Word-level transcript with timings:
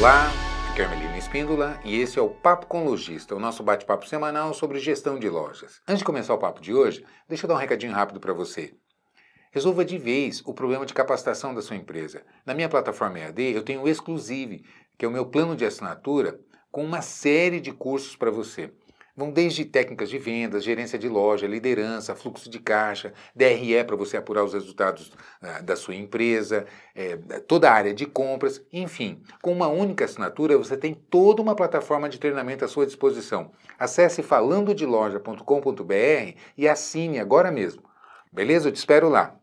Olá, 0.00 0.32
aqui 0.70 0.80
é 0.80 0.84
Ermelino 0.84 1.14
Espíndola 1.14 1.78
e 1.84 2.00
esse 2.00 2.18
é 2.18 2.22
o 2.22 2.30
Papo 2.30 2.64
com 2.64 2.86
Lojista, 2.86 3.36
o 3.36 3.38
nosso 3.38 3.62
bate-papo 3.62 4.08
semanal 4.08 4.54
sobre 4.54 4.78
gestão 4.78 5.18
de 5.18 5.28
lojas. 5.28 5.82
Antes 5.86 5.98
de 5.98 6.06
começar 6.06 6.32
o 6.32 6.38
papo 6.38 6.58
de 6.58 6.72
hoje, 6.72 7.04
deixa 7.28 7.44
eu 7.44 7.48
dar 7.48 7.56
um 7.56 7.58
recadinho 7.58 7.92
rápido 7.92 8.18
para 8.18 8.32
você. 8.32 8.72
Resolva 9.52 9.84
de 9.84 9.98
vez 9.98 10.40
o 10.46 10.54
problema 10.54 10.86
de 10.86 10.94
capacitação 10.94 11.54
da 11.54 11.60
sua 11.60 11.76
empresa. 11.76 12.24
Na 12.46 12.54
minha 12.54 12.66
plataforma 12.66 13.18
EAD, 13.18 13.52
eu 13.52 13.62
tenho 13.62 13.82
o 13.82 13.88
Exclusive, 13.88 14.64
que 14.96 15.04
é 15.04 15.08
o 15.08 15.10
meu 15.10 15.26
plano 15.26 15.54
de 15.54 15.66
assinatura 15.66 16.40
com 16.70 16.82
uma 16.82 17.02
série 17.02 17.60
de 17.60 17.70
cursos 17.70 18.16
para 18.16 18.30
você. 18.30 18.72
Vão 19.16 19.30
desde 19.30 19.64
técnicas 19.64 20.08
de 20.08 20.18
vendas, 20.18 20.64
gerência 20.64 20.98
de 20.98 21.08
loja, 21.08 21.46
liderança, 21.46 22.14
fluxo 22.14 22.48
de 22.48 22.58
caixa, 22.58 23.12
DRE 23.34 23.84
para 23.84 23.96
você 23.96 24.16
apurar 24.16 24.44
os 24.44 24.54
resultados 24.54 25.12
uh, 25.42 25.62
da 25.62 25.76
sua 25.76 25.94
empresa, 25.94 26.66
é, 26.94 27.16
toda 27.16 27.70
a 27.70 27.74
área 27.74 27.92
de 27.92 28.06
compras, 28.06 28.62
enfim. 28.72 29.22
Com 29.42 29.52
uma 29.52 29.68
única 29.68 30.04
assinatura 30.04 30.56
você 30.56 30.76
tem 30.76 30.94
toda 30.94 31.42
uma 31.42 31.54
plataforma 31.54 32.08
de 32.08 32.18
treinamento 32.18 32.64
à 32.64 32.68
sua 32.68 32.86
disposição. 32.86 33.50
Acesse 33.78 34.22
falandodeloja.com.br 34.22 36.36
e 36.56 36.68
assine 36.68 37.18
agora 37.18 37.50
mesmo. 37.50 37.82
Beleza? 38.32 38.68
Eu 38.68 38.72
te 38.72 38.76
espero 38.76 39.08
lá. 39.08 39.36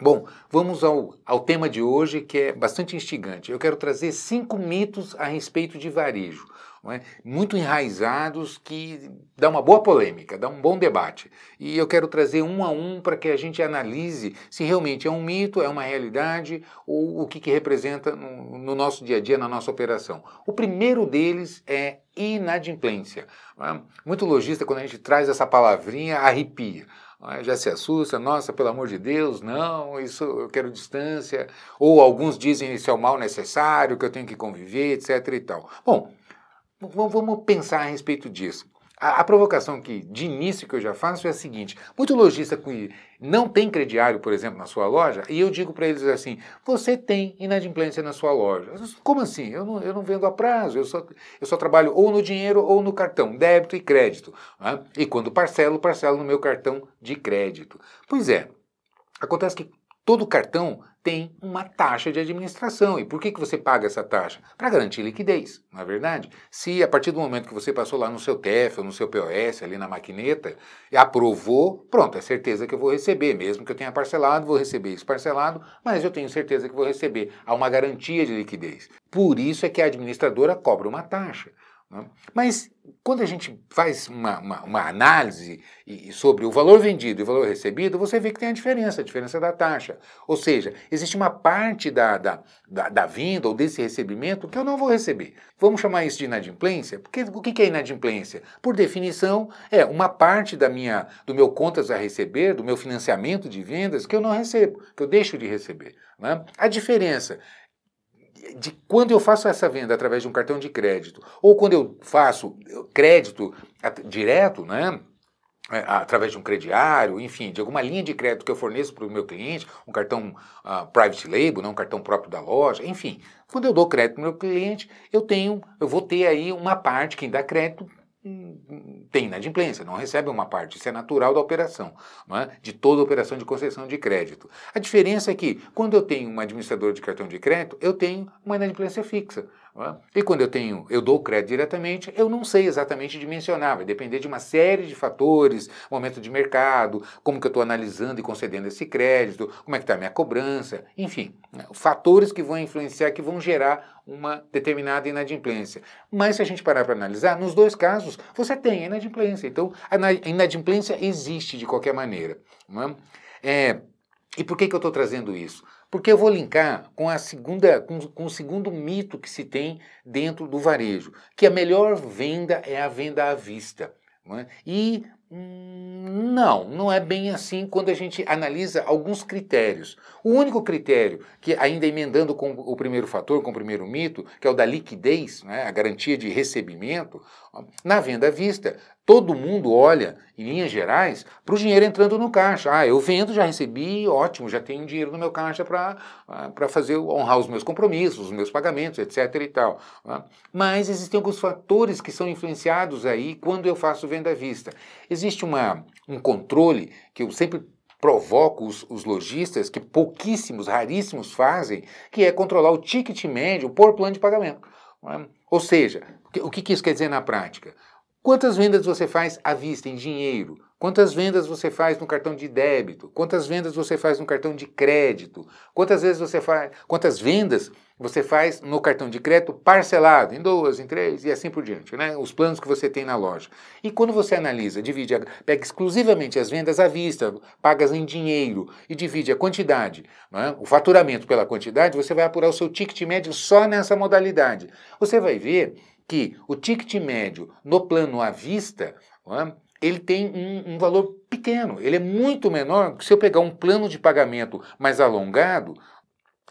Bom, 0.00 0.26
vamos 0.50 0.82
ao, 0.82 1.14
ao 1.24 1.40
tema 1.40 1.68
de 1.68 1.80
hoje 1.80 2.20
que 2.20 2.38
é 2.38 2.52
bastante 2.52 2.96
instigante. 2.96 3.52
Eu 3.52 3.60
quero 3.60 3.76
trazer 3.76 4.10
cinco 4.10 4.58
mitos 4.58 5.14
a 5.14 5.26
respeito 5.26 5.78
de 5.78 5.88
varejo 5.88 6.44
é? 6.90 7.00
muito 7.24 7.56
enraizados 7.56 8.58
que 8.58 9.10
dá 9.36 9.48
uma 9.48 9.62
boa 9.62 9.82
polêmica, 9.82 10.36
dá 10.38 10.48
um 10.48 10.60
bom 10.60 10.78
debate. 10.78 11.30
E 11.58 11.76
eu 11.76 11.86
quero 11.86 12.06
trazer 12.08 12.42
um 12.42 12.64
a 12.64 12.70
um 12.70 13.00
para 13.00 13.16
que 13.16 13.28
a 13.28 13.36
gente 13.36 13.62
analise 13.62 14.34
se 14.50 14.64
realmente 14.64 15.06
é 15.06 15.10
um 15.10 15.22
mito, 15.22 15.62
é 15.62 15.68
uma 15.68 15.82
realidade 15.82 16.62
ou 16.86 17.22
o 17.22 17.26
que, 17.26 17.40
que 17.40 17.50
representa 17.50 18.14
no, 18.14 18.58
no 18.58 18.74
nosso 18.74 19.04
dia 19.04 19.16
a 19.16 19.20
dia, 19.20 19.38
na 19.38 19.48
nossa 19.48 19.70
operação. 19.70 20.22
O 20.46 20.52
primeiro 20.52 21.06
deles 21.06 21.62
é 21.66 21.98
inadimplência. 22.16 23.26
É? 23.60 23.80
Muito 24.04 24.24
lojista, 24.24 24.64
quando 24.64 24.80
a 24.80 24.82
gente 24.82 24.98
traz 24.98 25.28
essa 25.28 25.46
palavrinha, 25.46 26.18
arrepia 26.18 26.86
é? 27.30 27.42
já 27.42 27.56
se 27.56 27.68
assusta, 27.68 28.18
nossa, 28.18 28.52
pelo 28.52 28.68
amor 28.68 28.88
de 28.88 28.98
Deus, 28.98 29.40
não, 29.40 29.98
isso 29.98 30.24
eu 30.24 30.48
quero 30.48 30.70
distância, 30.70 31.46
ou 31.78 32.00
alguns 32.00 32.36
dizem 32.36 32.74
isso 32.74 32.90
é 32.90 32.92
o 32.92 32.98
mal 32.98 33.18
necessário, 33.18 33.96
que 33.96 34.04
eu 34.04 34.10
tenho 34.10 34.26
que 34.26 34.36
conviver, 34.36 34.92
etc 34.92 35.26
e 35.32 35.40
tal. 35.40 35.68
Bom, 35.84 36.12
Vamos 36.80 37.44
pensar 37.44 37.80
a 37.80 37.84
respeito 37.84 38.28
disso. 38.28 38.66
A, 39.00 39.20
a, 39.20 39.24
provocação 39.24 39.82
que, 39.82 40.00
de 40.04 40.24
início, 40.24 40.68
que 40.68 40.76
eu 40.76 40.80
já 40.80 40.94
faço 40.94 41.26
é 41.26 41.30
a 41.30 41.34
seguinte: 41.34 41.76
muito 41.98 42.14
lojista 42.14 42.56
que 42.56 42.90
não 43.20 43.48
tem 43.48 43.68
crediário, 43.68 44.20
por 44.20 44.32
exemplo, 44.32 44.58
na 44.58 44.66
sua 44.66 44.86
loja, 44.86 45.22
e 45.28 45.40
eu 45.40 45.50
digo 45.50 45.72
para 45.72 45.88
eles 45.88 46.02
assim: 46.04 46.38
você 46.64 46.96
tem 46.96 47.34
inadimplência 47.38 48.02
na 48.02 48.12
sua 48.12 48.32
loja. 48.32 48.72
Como 49.02 49.20
assim? 49.20 49.48
Eu 49.50 49.64
não, 49.64 49.82
eu 49.82 49.92
não 49.92 50.02
vendo 50.02 50.24
a 50.26 50.32
prazo, 50.32 50.78
eu 50.78 50.84
só, 50.84 51.04
eu 51.40 51.46
só 51.46 51.56
trabalho 51.56 51.92
ou 51.94 52.12
no 52.12 52.22
dinheiro 52.22 52.64
ou 52.64 52.82
no 52.82 52.92
cartão, 52.92 53.36
débito 53.36 53.74
e 53.74 53.80
crédito. 53.80 54.32
Né? 54.60 54.80
E 54.96 55.06
quando 55.06 55.30
parcelo, 55.30 55.78
parcelo 55.78 56.16
no 56.16 56.24
meu 56.24 56.38
cartão 56.38 56.86
de 57.02 57.16
crédito. 57.16 57.80
Pois 58.08 58.28
é, 58.28 58.48
acontece 59.20 59.56
que 59.56 59.70
todo 60.04 60.26
cartão 60.26 60.82
tem 61.04 61.36
uma 61.40 61.64
taxa 61.64 62.10
de 62.10 62.18
administração. 62.18 62.98
E 62.98 63.04
por 63.04 63.20
que, 63.20 63.30
que 63.30 63.38
você 63.38 63.58
paga 63.58 63.86
essa 63.86 64.02
taxa? 64.02 64.40
Para 64.56 64.70
garantir 64.70 65.02
liquidez, 65.02 65.62
não 65.70 65.82
é 65.82 65.84
verdade? 65.84 66.30
Se 66.50 66.82
a 66.82 66.88
partir 66.88 67.12
do 67.12 67.20
momento 67.20 67.46
que 67.46 67.54
você 67.54 67.74
passou 67.74 67.98
lá 67.98 68.08
no 68.08 68.18
seu 68.18 68.36
TEF 68.36 68.78
ou 68.78 68.84
no 68.84 68.90
seu 68.90 69.06
POS, 69.06 69.62
ali 69.62 69.76
na 69.76 69.86
maquineta, 69.86 70.56
e 70.90 70.96
aprovou, 70.96 71.86
pronto, 71.90 72.16
é 72.16 72.22
certeza 72.22 72.66
que 72.66 72.74
eu 72.74 72.78
vou 72.78 72.90
receber. 72.90 73.34
Mesmo 73.34 73.66
que 73.66 73.70
eu 73.70 73.76
tenha 73.76 73.92
parcelado, 73.92 74.46
vou 74.46 74.56
receber 74.56 74.94
isso 74.94 75.04
parcelado, 75.04 75.60
mas 75.84 76.02
eu 76.02 76.10
tenho 76.10 76.28
certeza 76.30 76.70
que 76.70 76.74
vou 76.74 76.86
receber. 76.86 77.32
Há 77.44 77.52
uma 77.52 77.68
garantia 77.68 78.24
de 78.24 78.34
liquidez. 78.34 78.88
Por 79.10 79.38
isso 79.38 79.66
é 79.66 79.68
que 79.68 79.82
a 79.82 79.86
administradora 79.86 80.56
cobra 80.56 80.88
uma 80.88 81.02
taxa. 81.02 81.50
Né? 81.94 82.04
Mas 82.34 82.70
quando 83.04 83.22
a 83.22 83.26
gente 83.26 83.58
faz 83.70 84.08
uma, 84.08 84.40
uma, 84.40 84.64
uma 84.64 84.88
análise 84.88 85.62
sobre 86.10 86.44
o 86.44 86.50
valor 86.50 86.80
vendido 86.80 87.20
e 87.20 87.22
o 87.22 87.26
valor 87.26 87.46
recebido, 87.46 87.98
você 87.98 88.18
vê 88.18 88.32
que 88.32 88.40
tem 88.40 88.48
a 88.48 88.52
diferença, 88.52 89.00
a 89.00 89.04
diferença 89.04 89.38
da 89.38 89.52
taxa. 89.52 89.96
Ou 90.26 90.36
seja, 90.36 90.74
existe 90.90 91.16
uma 91.16 91.30
parte 91.30 91.90
da, 91.90 92.18
da, 92.18 92.42
da, 92.68 92.88
da 92.88 93.06
vinda 93.06 93.46
ou 93.46 93.54
desse 93.54 93.80
recebimento 93.80 94.48
que 94.48 94.58
eu 94.58 94.64
não 94.64 94.76
vou 94.76 94.90
receber. 94.90 95.34
Vamos 95.56 95.80
chamar 95.80 96.04
isso 96.04 96.18
de 96.18 96.24
inadimplência? 96.24 96.98
Porque 96.98 97.22
o 97.22 97.40
que 97.40 97.62
é 97.62 97.66
inadimplência? 97.66 98.42
Por 98.60 98.74
definição, 98.74 99.48
é 99.70 99.84
uma 99.84 100.08
parte 100.08 100.56
da 100.56 100.68
minha, 100.68 101.06
do 101.24 101.34
meu 101.34 101.50
contas 101.50 101.90
a 101.92 101.96
receber, 101.96 102.54
do 102.54 102.64
meu 102.64 102.76
financiamento 102.76 103.48
de 103.48 103.62
vendas 103.62 104.04
que 104.04 104.16
eu 104.16 104.20
não 104.20 104.32
recebo, 104.32 104.82
que 104.96 105.02
eu 105.02 105.06
deixo 105.06 105.38
de 105.38 105.46
receber. 105.46 105.94
Né? 106.18 106.44
A 106.58 106.68
diferença 106.68 107.38
de 108.56 108.72
quando 108.86 109.10
eu 109.10 109.20
faço 109.20 109.48
essa 109.48 109.68
venda 109.68 109.94
através 109.94 110.22
de 110.22 110.28
um 110.28 110.32
cartão 110.32 110.58
de 110.58 110.68
crédito, 110.68 111.20
ou 111.40 111.56
quando 111.56 111.72
eu 111.72 111.98
faço 112.02 112.56
crédito 112.92 113.54
direto, 114.04 114.64
né? 114.64 115.00
É, 115.70 115.78
através 115.86 116.30
de 116.30 116.36
um 116.36 116.42
crediário, 116.42 117.18
enfim, 117.18 117.50
de 117.50 117.58
alguma 117.58 117.80
linha 117.80 118.02
de 118.02 118.12
crédito 118.12 118.44
que 118.44 118.52
eu 118.52 118.56
forneço 118.56 118.92
para 118.92 119.06
o 119.06 119.10
meu 119.10 119.24
cliente, 119.24 119.66
um 119.88 119.92
cartão 119.92 120.36
uh, 120.62 120.86
private 120.92 121.26
label, 121.26 121.62
não 121.62 121.70
um 121.70 121.74
cartão 121.74 122.02
próprio 122.02 122.30
da 122.30 122.38
loja, 122.38 122.84
enfim. 122.84 123.18
Quando 123.50 123.64
eu 123.64 123.72
dou 123.72 123.88
crédito 123.88 124.16
para 124.16 124.20
o 124.20 124.24
meu 124.24 124.36
cliente, 124.36 124.90
eu 125.10 125.22
tenho, 125.22 125.62
eu 125.80 125.88
vou 125.88 126.02
ter 126.02 126.26
aí 126.26 126.52
uma 126.52 126.76
parte, 126.76 127.16
quem 127.16 127.30
dá 127.30 127.42
crédito 127.42 127.88
tem 129.12 129.26
inadimplência, 129.26 129.84
não 129.84 129.94
recebe 129.94 130.30
uma 130.30 130.46
parte. 130.46 130.78
Isso 130.78 130.88
é 130.88 130.92
natural 130.92 131.34
da 131.34 131.40
operação, 131.40 131.94
é? 132.30 132.56
de 132.62 132.72
toda 132.72 133.02
operação 133.02 133.36
de 133.36 133.44
concessão 133.44 133.86
de 133.86 133.98
crédito. 133.98 134.48
A 134.74 134.78
diferença 134.78 135.30
é 135.30 135.34
que, 135.34 135.56
quando 135.74 135.94
eu 135.94 136.02
tenho 136.02 136.30
um 136.30 136.40
administrador 136.40 136.94
de 136.94 137.02
cartão 137.02 137.28
de 137.28 137.38
crédito, 137.38 137.76
eu 137.82 137.92
tenho 137.92 138.30
uma 138.44 138.56
inadimplência 138.56 139.04
fixa. 139.04 139.46
É? 139.76 140.20
E 140.20 140.22
quando 140.22 140.40
eu 140.40 140.48
tenho, 140.48 140.86
eu 140.88 141.02
dou 141.02 141.20
crédito 141.20 141.48
diretamente, 141.48 142.14
eu 142.16 142.28
não 142.28 142.44
sei 142.44 142.64
exatamente 142.64 143.18
dimensionar, 143.18 143.76
vai 143.76 143.84
depender 143.84 144.20
de 144.20 144.28
uma 144.28 144.38
série 144.38 144.86
de 144.86 144.94
fatores, 144.94 145.68
momento 145.90 146.20
de 146.20 146.30
mercado, 146.30 147.02
como 147.24 147.40
que 147.40 147.46
eu 147.46 147.50
estou 147.50 147.62
analisando 147.62 148.20
e 148.20 148.22
concedendo 148.22 148.68
esse 148.68 148.86
crédito, 148.86 149.50
como 149.64 149.74
é 149.74 149.80
que 149.80 149.82
está 149.82 149.94
a 149.94 149.98
minha 149.98 150.10
cobrança, 150.10 150.84
enfim, 150.96 151.34
né? 151.52 151.66
fatores 151.72 152.30
que 152.30 152.40
vão 152.40 152.56
influenciar, 152.56 153.10
que 153.10 153.20
vão 153.20 153.40
gerar 153.40 153.93
uma 154.06 154.44
determinada 154.52 155.08
inadimplência. 155.08 155.82
Mas 156.10 156.36
se 156.36 156.42
a 156.42 156.44
gente 156.44 156.62
parar 156.62 156.84
para 156.84 156.94
analisar, 156.94 157.38
nos 157.38 157.54
dois 157.54 157.74
casos 157.74 158.18
você 158.34 158.56
tem 158.56 158.84
inadimplência. 158.84 159.46
Então 159.46 159.72
a 159.90 160.12
inadimplência 160.28 160.98
existe 161.00 161.56
de 161.56 161.66
qualquer 161.66 161.94
maneira. 161.94 162.38
É? 163.42 163.70
É, 163.70 163.80
e 164.36 164.44
por 164.44 164.56
que, 164.56 164.68
que 164.68 164.74
eu 164.74 164.78
estou 164.78 164.90
trazendo 164.90 165.36
isso? 165.36 165.64
Porque 165.90 166.10
eu 166.10 166.18
vou 166.18 166.28
linkar 166.28 166.90
com 166.96 167.08
a 167.08 167.18
segunda, 167.18 167.80
com, 167.80 168.00
com, 168.00 168.24
o 168.24 168.30
segundo 168.30 168.70
mito 168.70 169.18
que 169.18 169.30
se 169.30 169.44
tem 169.44 169.80
dentro 170.04 170.48
do 170.48 170.58
varejo, 170.58 171.12
que 171.36 171.46
a 171.46 171.50
melhor 171.50 171.94
venda 171.94 172.60
é 172.66 172.80
a 172.80 172.88
venda 172.88 173.30
à 173.30 173.34
vista. 173.34 173.94
É? 174.38 174.46
E 174.66 175.04
não, 175.30 176.68
não 176.68 176.92
é 176.92 177.00
bem 177.00 177.30
assim 177.30 177.66
quando 177.66 177.88
a 177.88 177.94
gente 177.94 178.24
analisa 178.28 178.84
alguns 178.86 179.22
critérios. 179.22 179.96
O 180.22 180.30
único 180.30 180.62
critério 180.62 181.24
que, 181.40 181.54
ainda 181.54 181.86
emendando 181.86 182.34
com 182.34 182.52
o 182.52 182.76
primeiro 182.76 183.06
fator, 183.06 183.42
com 183.42 183.50
o 183.50 183.54
primeiro 183.54 183.86
mito, 183.86 184.24
que 184.40 184.46
é 184.46 184.50
o 184.50 184.54
da 184.54 184.64
liquidez, 184.64 185.42
né, 185.42 185.64
a 185.64 185.70
garantia 185.70 186.16
de 186.16 186.28
recebimento, 186.28 187.20
na 187.84 188.00
venda 188.00 188.28
à 188.28 188.30
vista, 188.30 188.76
todo 189.06 189.34
mundo 189.34 189.72
olha, 189.72 190.16
em 190.36 190.44
linhas 190.44 190.70
gerais, 190.70 191.24
para 191.44 191.54
o 191.54 191.58
dinheiro 191.58 191.84
entrando 191.84 192.18
no 192.18 192.30
caixa. 192.30 192.74
Ah, 192.74 192.86
eu 192.86 192.98
vendo, 192.98 193.32
já 193.32 193.44
recebi, 193.44 194.08
ótimo, 194.08 194.48
já 194.48 194.60
tenho 194.60 194.86
dinheiro 194.86 195.12
no 195.12 195.18
meu 195.18 195.30
caixa 195.30 195.64
para 195.64 195.96
ah, 196.26 196.50
fazer 196.68 196.96
honrar 196.96 197.38
os 197.38 197.46
meus 197.46 197.62
compromissos, 197.62 198.26
os 198.26 198.32
meus 198.32 198.50
pagamentos, 198.50 198.98
etc. 198.98 199.34
e 199.42 199.48
tal. 199.48 199.78
Né. 200.04 200.22
Mas 200.52 200.88
existem 200.88 201.18
alguns 201.18 201.38
fatores 201.38 202.00
que 202.00 202.10
são 202.10 202.26
influenciados 202.26 203.06
aí 203.06 203.34
quando 203.36 203.66
eu 203.66 203.76
faço 203.76 204.08
venda 204.08 204.30
à 204.30 204.34
vista. 204.34 204.72
Existe 205.14 205.44
uma, 205.44 205.86
um 206.08 206.18
controle 206.18 206.92
que 207.14 207.22
eu 207.22 207.30
sempre 207.30 207.62
provoco 208.00 208.66
os, 208.66 208.84
os 208.90 209.04
lojistas, 209.04 209.70
que 209.70 209.78
pouquíssimos, 209.78 210.66
raríssimos 210.66 211.32
fazem, 211.32 211.84
que 212.10 212.24
é 212.24 212.32
controlar 212.32 212.72
o 212.72 212.78
ticket 212.78 213.24
médio 213.26 213.70
por 213.70 213.94
plano 213.94 214.12
de 214.12 214.18
pagamento. 214.18 214.68
É? 215.06 215.24
Ou 215.48 215.60
seja, 215.60 216.02
o 216.42 216.50
que, 216.50 216.62
que 216.62 216.72
isso 216.72 216.82
quer 216.82 216.92
dizer 216.92 217.08
na 217.08 217.22
prática? 217.22 217.74
Quantas 218.20 218.56
vendas 218.56 218.84
você 218.84 219.06
faz 219.06 219.38
à 219.44 219.54
vista, 219.54 219.88
em 219.88 219.94
dinheiro? 219.94 220.58
Quantas 220.78 221.14
vendas 221.14 221.46
você 221.46 221.70
faz 221.70 221.98
no 221.98 222.06
cartão 222.06 222.34
de 222.34 222.46
débito? 222.48 223.08
Quantas 223.08 223.46
vendas 223.46 223.74
você 223.74 223.96
faz 223.96 224.18
no 224.18 224.26
cartão 224.26 224.54
de 224.54 224.66
crédito? 224.66 225.46
Quantas 225.72 226.02
vezes 226.02 226.18
você 226.18 226.40
faz, 226.40 226.72
quantas 226.86 227.18
vendas 227.18 227.70
você 227.98 228.22
faz 228.22 228.60
no 228.60 228.80
cartão 228.80 229.08
de 229.08 229.20
crédito 229.20 229.54
parcelado, 229.54 230.34
em 230.34 230.42
duas, 230.42 230.80
em 230.80 230.86
três 230.86 231.24
e 231.24 231.30
assim 231.30 231.48
por 231.48 231.62
diante, 231.62 231.96
né? 231.96 232.16
Os 232.16 232.32
planos 232.32 232.58
que 232.58 232.66
você 232.66 232.90
tem 232.90 233.04
na 233.04 233.16
loja. 233.16 233.48
E 233.82 233.90
quando 233.90 234.12
você 234.12 234.34
analisa, 234.34 234.82
divide, 234.82 235.14
pega 235.46 235.62
exclusivamente 235.62 236.38
as 236.38 236.50
vendas 236.50 236.80
à 236.80 236.88
vista, 236.88 237.32
pagas 237.62 237.92
em 237.92 238.04
dinheiro 238.04 238.68
e 238.88 238.94
divide 238.96 239.30
a 239.30 239.36
quantidade, 239.36 240.04
né? 240.30 240.56
o 240.58 240.66
faturamento 240.66 241.26
pela 241.26 241.46
quantidade, 241.46 241.96
você 241.96 242.12
vai 242.12 242.24
apurar 242.24 242.48
o 242.48 242.52
seu 242.52 242.68
ticket 242.68 243.00
médio 243.02 243.32
só 243.32 243.66
nessa 243.68 243.94
modalidade. 243.94 244.68
Você 244.98 245.20
vai 245.20 245.38
ver 245.38 245.76
que 246.06 246.36
o 246.48 246.56
ticket 246.56 246.94
médio 246.94 247.54
no 247.64 247.86
plano 247.86 248.20
à 248.20 248.30
vista? 248.30 248.94
Ele 249.84 249.98
tem 249.98 250.26
um, 250.26 250.74
um, 250.74 250.78
valor 250.78 251.14
pequeno, 251.28 251.80
ele 251.80 251.96
é 251.96 252.00
muito 252.00 252.50
menor 252.50 252.96
se 253.00 253.12
eu 253.12 253.18
pegar 253.18 253.40
um 253.40 253.50
plano 253.50 253.88
de 253.88 253.98
pagamento 253.98 254.62
mais 254.78 255.00
alongado, 255.00 255.74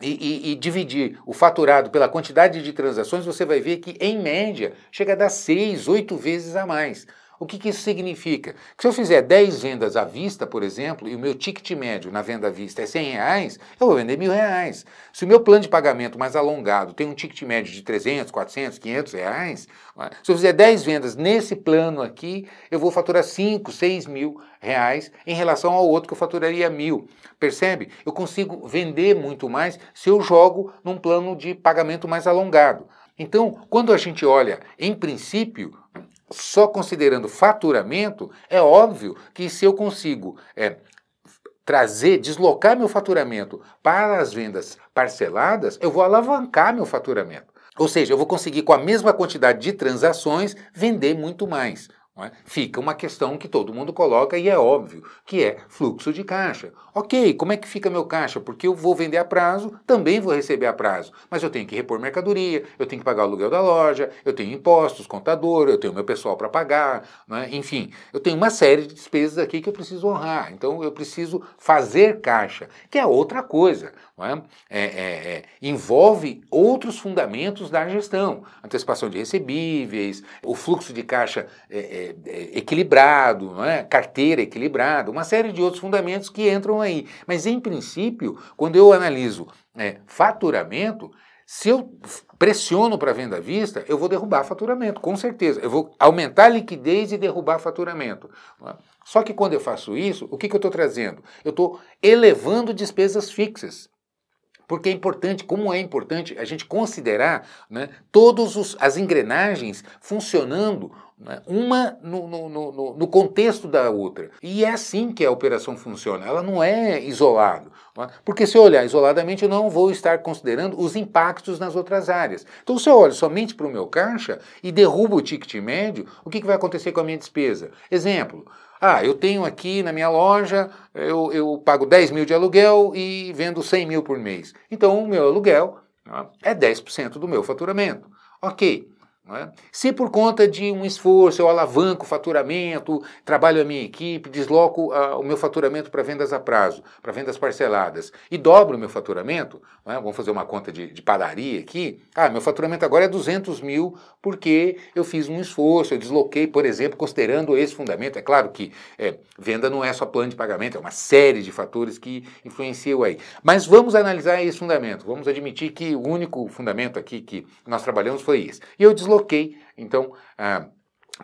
e, 0.01 0.09
e, 0.09 0.51
e, 0.51 0.55
dividir 0.55 1.19
o 1.25 1.33
faturado 1.33 1.89
pela 1.91 2.09
quantidade 2.09 2.61
de 2.61 2.73
transações, 2.73 3.25
você 3.25 3.45
vai 3.45 3.61
ver 3.61 3.77
que, 3.77 3.95
em 4.01 4.19
média, 4.19 4.73
chega 4.91 5.13
a 5.13 5.15
dar 5.15 5.29
seis, 5.29 5.87
oito 5.87 6.17
vezes 6.17 6.55
a 6.55 6.65
mais. 6.65 7.05
O 7.43 7.45
que, 7.45 7.59
que, 7.59 7.67
isso 7.67 7.81
significa? 7.81 8.53
Que 8.77 8.81
se 8.81 8.87
eu 8.87 8.93
fizer 8.93 9.21
10 9.21 9.61
vendas 9.61 9.97
à 9.97 10.05
vista, 10.05 10.47
por 10.47 10.63
exemplo, 10.63 11.09
e 11.09 11.13
o 11.13 11.19
meu 11.19 11.35
ticket 11.35 11.71
médio 11.71 12.09
na 12.09 12.21
venda 12.21 12.47
à 12.47 12.49
vista 12.49 12.81
é 12.81 12.85
100 12.85 13.11
reais, 13.11 13.59
eu 13.77 13.85
vou 13.85 13.97
vender 13.97 14.17
mil 14.17 14.31
reais. 14.31 14.85
Se 15.11 15.25
o 15.25 15.27
meu 15.27 15.41
plano 15.41 15.63
de 15.63 15.67
pagamento 15.67 16.17
mais 16.17 16.37
alongado 16.37 16.93
tem 16.93 17.05
um 17.05 17.13
ticket 17.13 17.41
médio 17.41 17.73
de 17.73 17.81
300, 17.81 18.31
400, 18.31 18.79
500 18.79 19.11
reais, 19.11 19.67
é? 19.99 20.09
se 20.23 20.31
eu 20.31 20.35
fizer 20.37 20.53
10 20.53 20.83
vendas 20.83 21.15
nesse 21.17 21.53
plano 21.53 22.01
aqui, 22.01 22.47
eu 22.71 22.79
vou 22.79 22.89
faturar 22.89 23.25
5, 23.25 23.73
6 23.73 24.07
mil 24.07 24.39
reais 24.61 25.11
em 25.27 25.35
relação 25.35 25.73
ao 25.73 25.85
outro 25.85 26.07
que 26.07 26.13
eu 26.13 26.17
faturaria 26.17 26.69
mil. 26.69 27.09
Percebe? 27.37 27.89
Eu 28.05 28.13
consigo 28.13 28.65
vender 28.65 29.15
muito 29.15 29.49
mais 29.49 29.77
se 29.93 30.09
eu 30.09 30.21
jogo 30.21 30.71
num 30.81 30.97
plano 30.97 31.35
de 31.35 31.53
pagamento 31.53 32.07
mais 32.07 32.25
alongado. 32.25 32.87
Então, 33.19 33.59
quando 33.69 33.91
a 33.91 33.97
gente 33.97 34.25
olha, 34.25 34.61
em 34.79 34.95
princípio, 34.95 35.77
só 36.31 36.67
considerando 36.67 37.27
faturamento, 37.27 38.31
é 38.49 38.61
óbvio 38.61 39.15
que 39.33 39.49
se 39.49 39.65
eu 39.65 39.73
consigo 39.73 40.37
é, 40.55 40.77
trazer, 41.65 42.17
deslocar 42.19 42.77
meu 42.77 42.87
faturamento 42.87 43.61
para 43.81 44.19
as 44.19 44.33
vendas 44.33 44.77
parceladas, 44.93 45.77
eu 45.81 45.91
vou 45.91 46.03
alavancar 46.03 46.73
meu 46.73 46.85
faturamento. 46.85 47.53
Ou 47.77 47.87
seja, 47.87 48.13
eu 48.13 48.17
vou 48.17 48.27
conseguir, 48.27 48.61
com 48.61 48.73
a 48.73 48.77
mesma 48.77 49.13
quantidade 49.13 49.59
de 49.59 49.73
transações, 49.73 50.55
vender 50.73 51.15
muito 51.15 51.47
mais. 51.47 51.87
É? 52.15 52.29
Fica 52.45 52.79
uma 52.79 52.93
questão 52.93 53.39
que 53.39 53.47
todo 53.47 53.73
mundo 53.73 53.91
coloca 53.91 54.37
e 54.37 54.47
é 54.47 54.55
óbvio, 54.55 55.03
que 55.25 55.43
é 55.43 55.57
fluxo 55.67 56.13
de 56.13 56.23
caixa. 56.23 56.71
Ok, 56.93 57.33
como 57.33 57.53
é 57.53 57.57
que 57.57 57.67
fica 57.67 57.89
meu 57.89 58.05
caixa? 58.05 58.39
Porque 58.39 58.67
eu 58.67 58.75
vou 58.75 58.93
vender 58.93 59.17
a 59.17 59.25
prazo, 59.25 59.73
também 59.83 60.19
vou 60.19 60.31
receber 60.31 60.67
a 60.67 60.73
prazo, 60.73 61.11
mas 61.27 61.41
eu 61.41 61.49
tenho 61.49 61.65
que 61.65 61.75
repor 61.75 61.99
mercadoria, 61.99 62.65
eu 62.77 62.85
tenho 62.85 62.99
que 62.99 63.05
pagar 63.05 63.23
o 63.23 63.25
aluguel 63.25 63.49
da 63.49 63.59
loja, 63.59 64.11
eu 64.23 64.31
tenho 64.31 64.53
impostos, 64.53 65.07
contador, 65.07 65.67
eu 65.67 65.79
tenho 65.79 65.91
meu 65.91 66.03
pessoal 66.03 66.37
para 66.37 66.47
pagar, 66.47 67.03
é? 67.31 67.55
enfim, 67.55 67.91
eu 68.13 68.19
tenho 68.19 68.37
uma 68.37 68.51
série 68.51 68.83
de 68.83 68.93
despesas 68.93 69.39
aqui 69.39 69.59
que 69.59 69.69
eu 69.69 69.73
preciso 69.73 70.07
honrar. 70.07 70.53
Então 70.53 70.83
eu 70.83 70.91
preciso 70.91 71.41
fazer 71.57 72.21
caixa, 72.21 72.69
que 72.91 72.99
é 72.99 73.05
outra 73.07 73.41
coisa. 73.41 73.91
É? 74.15 74.33
É, 74.69 74.83
é, 74.83 75.33
é, 75.37 75.43
envolve 75.59 76.43
outros 76.51 76.99
fundamentos 76.99 77.71
da 77.71 77.89
gestão, 77.89 78.43
antecipação 78.63 79.09
de 79.09 79.17
recebíveis, 79.17 80.21
o 80.43 80.53
fluxo 80.53 80.93
de 80.93 81.01
caixa 81.01 81.47
é, 81.67 82.02
é, 82.25 82.57
equilibrado, 82.57 83.53
carteira 83.89 84.41
equilibrada, 84.41 85.11
uma 85.11 85.23
série 85.23 85.51
de 85.51 85.61
outros 85.61 85.81
fundamentos 85.81 86.29
que 86.29 86.51
entram 86.51 86.81
aí. 86.81 87.07
Mas, 87.27 87.45
em 87.45 87.59
princípio, 87.59 88.37
quando 88.55 88.75
eu 88.75 88.91
analiso 88.91 89.47
faturamento, 90.05 91.11
se 91.45 91.69
eu 91.69 91.91
pressiono 92.39 92.97
para 92.97 93.13
venda 93.13 93.37
à 93.37 93.39
vista, 93.39 93.83
eu 93.87 93.97
vou 93.97 94.07
derrubar 94.07 94.43
faturamento, 94.43 95.01
com 95.01 95.15
certeza. 95.15 95.59
Eu 95.59 95.69
vou 95.69 95.93
aumentar 95.99 96.45
a 96.45 96.49
liquidez 96.49 97.11
e 97.11 97.17
derrubar 97.17 97.59
faturamento. 97.59 98.29
Só 99.03 99.21
que 99.21 99.33
quando 99.33 99.53
eu 99.53 99.59
faço 99.59 99.97
isso, 99.97 100.27
o 100.31 100.37
que, 100.37 100.47
que 100.47 100.55
eu 100.55 100.57
estou 100.57 100.71
trazendo? 100.71 101.23
Eu 101.43 101.51
estou 101.51 101.79
elevando 102.01 102.73
despesas 102.73 103.29
fixas. 103.29 103.89
Porque 104.67 104.89
é 104.89 104.91
importante, 104.91 105.43
como 105.43 105.73
é 105.73 105.79
importante 105.79 106.37
a 106.39 106.45
gente 106.45 106.65
considerar 106.65 107.47
né, 107.69 107.89
todas 108.11 108.75
as 108.79 108.97
engrenagens 108.97 109.83
funcionando 109.99 110.91
né, 111.23 111.41
uma 111.47 111.97
no, 112.01 112.27
no, 112.27 112.49
no, 112.49 112.93
no, 112.95 113.07
contexto 113.07 113.67
da 113.67 113.89
outra. 113.89 114.29
E 114.41 114.65
é 114.65 114.69
assim 114.69 115.11
que 115.11 115.25
a 115.25 115.31
operação 115.31 115.77
funciona, 115.77 116.25
ela 116.25 116.43
não 116.43 116.61
é 116.61 117.01
isolada. 117.01 117.71
Né? 117.97 118.07
Porque 118.25 118.45
se 118.45 118.57
eu 118.57 118.63
olhar 118.63 118.83
isoladamente, 118.83 119.43
eu 119.43 119.49
não 119.49 119.69
vou 119.69 119.89
estar 119.89 120.19
considerando 120.19 120.79
os 120.79 120.95
impactos 120.95 121.59
nas 121.59 121.75
outras 121.75 122.09
áreas. 122.09 122.45
Então, 122.61 122.77
se 122.77 122.89
eu 122.89 122.97
olho 122.97 123.13
somente 123.13 123.55
para 123.55 123.67
o 123.67 123.71
meu 123.71 123.87
caixa 123.87 124.39
e 124.61 124.71
derrubo 124.71 125.17
o 125.17 125.21
ticket 125.21 125.55
médio, 125.55 126.05
o 126.25 126.29
que, 126.29 126.41
que 126.41 126.47
vai 126.47 126.55
acontecer 126.55 126.91
com 126.91 126.99
a 126.99 127.03
minha 127.03 127.17
despesa? 127.17 127.71
Exemplo, 127.89 128.45
ah, 128.81 129.03
eu 129.03 129.13
tenho 129.13 129.45
aqui 129.45 129.81
na 129.81 129.93
minha 129.93 130.09
loja, 130.09 130.69
eu, 130.93 131.31
eu 131.31 131.57
pago 131.63 131.85
10 131.85 132.11
mil 132.11 132.25
de 132.25 132.33
aluguel 132.33 132.91
e 132.93 133.31
vendo 133.33 133.63
100 133.63 133.85
mil 133.85 134.03
por 134.03 134.19
mês. 134.19 134.53
Então, 134.69 135.01
o 135.01 135.07
meu 135.07 135.27
aluguel 135.27 135.79
né, 136.05 136.25
é 136.41 136.53
10% 136.53 137.11
do 137.11 137.27
meu 137.27 137.43
faturamento. 137.43 138.11
Ok, 138.41 138.91
é? 139.29 139.49
Se 139.71 139.93
por 139.93 140.11
conta 140.11 140.45
de 140.45 140.69
um 140.69 140.83
esforço 140.83 141.41
eu 141.41 141.47
alavanco 141.47 142.03
o 142.03 142.07
faturamento, 142.07 143.01
trabalho 143.23 143.61
a 143.61 143.63
minha 143.63 143.81
equipe, 143.81 144.29
desloco 144.29 144.93
uh, 144.93 145.17
o 145.17 145.23
meu 145.23 145.37
faturamento 145.37 145.89
para 145.89 146.03
vendas 146.03 146.33
a 146.33 146.39
prazo, 146.41 146.83
para 147.01 147.13
vendas 147.13 147.37
parceladas, 147.37 148.11
e 148.29 148.37
dobro 148.37 148.75
o 148.75 148.79
meu 148.79 148.89
faturamento, 148.89 149.61
é? 149.85 149.93
vamos 149.93 150.15
fazer 150.17 150.29
uma 150.29 150.45
conta 150.45 150.73
de, 150.73 150.87
de, 150.87 151.01
padaria 151.01 151.61
aqui, 151.61 152.01
ah, 152.13 152.27
meu 152.27 152.41
faturamento 152.41 152.83
agora 152.83 153.05
é 153.05 153.07
200 153.07 153.61
mil 153.61 153.97
porque 154.21 154.77
eu 154.95 155.03
fiz 155.03 155.27
um 155.27 155.39
esforço, 155.39 155.93
eu 155.93 155.97
desloquei, 155.97 156.47
por 156.47 156.65
exemplo, 156.65 156.97
considerando 156.97 157.57
esse 157.57 157.75
fundamento. 157.75 158.17
É 158.17 158.21
claro 158.21 158.51
que 158.51 158.71
é, 158.97 159.15
venda 159.37 159.69
não 159.69 159.83
é 159.83 159.91
só 159.91 160.05
plano 160.05 160.29
de 160.29 160.35
pagamento, 160.35 160.77
é 160.77 160.79
uma 160.79 160.91
série 160.91 161.41
de 161.41 161.51
fatores 161.51 161.97
que 161.97 162.25
influenciam 162.45 163.03
aí. 163.03 163.17
Mas 163.43 163.65
vamos 163.65 163.95
analisar 163.95 164.41
esse 164.41 164.57
fundamento, 164.57 165.05
vamos 165.05 165.27
admitir 165.27 165.71
que 165.71 165.93
o 165.93 166.07
único 166.07 166.47
fundamento 166.47 166.97
aqui 166.97 167.19
que 167.19 167.45
nós 167.67 167.83
trabalhamos 167.83 168.21
foi 168.21 168.45
esse. 168.45 168.61
E 168.79 168.83
eu 168.83 168.93
então, 169.77 170.13
ah, 170.37 170.67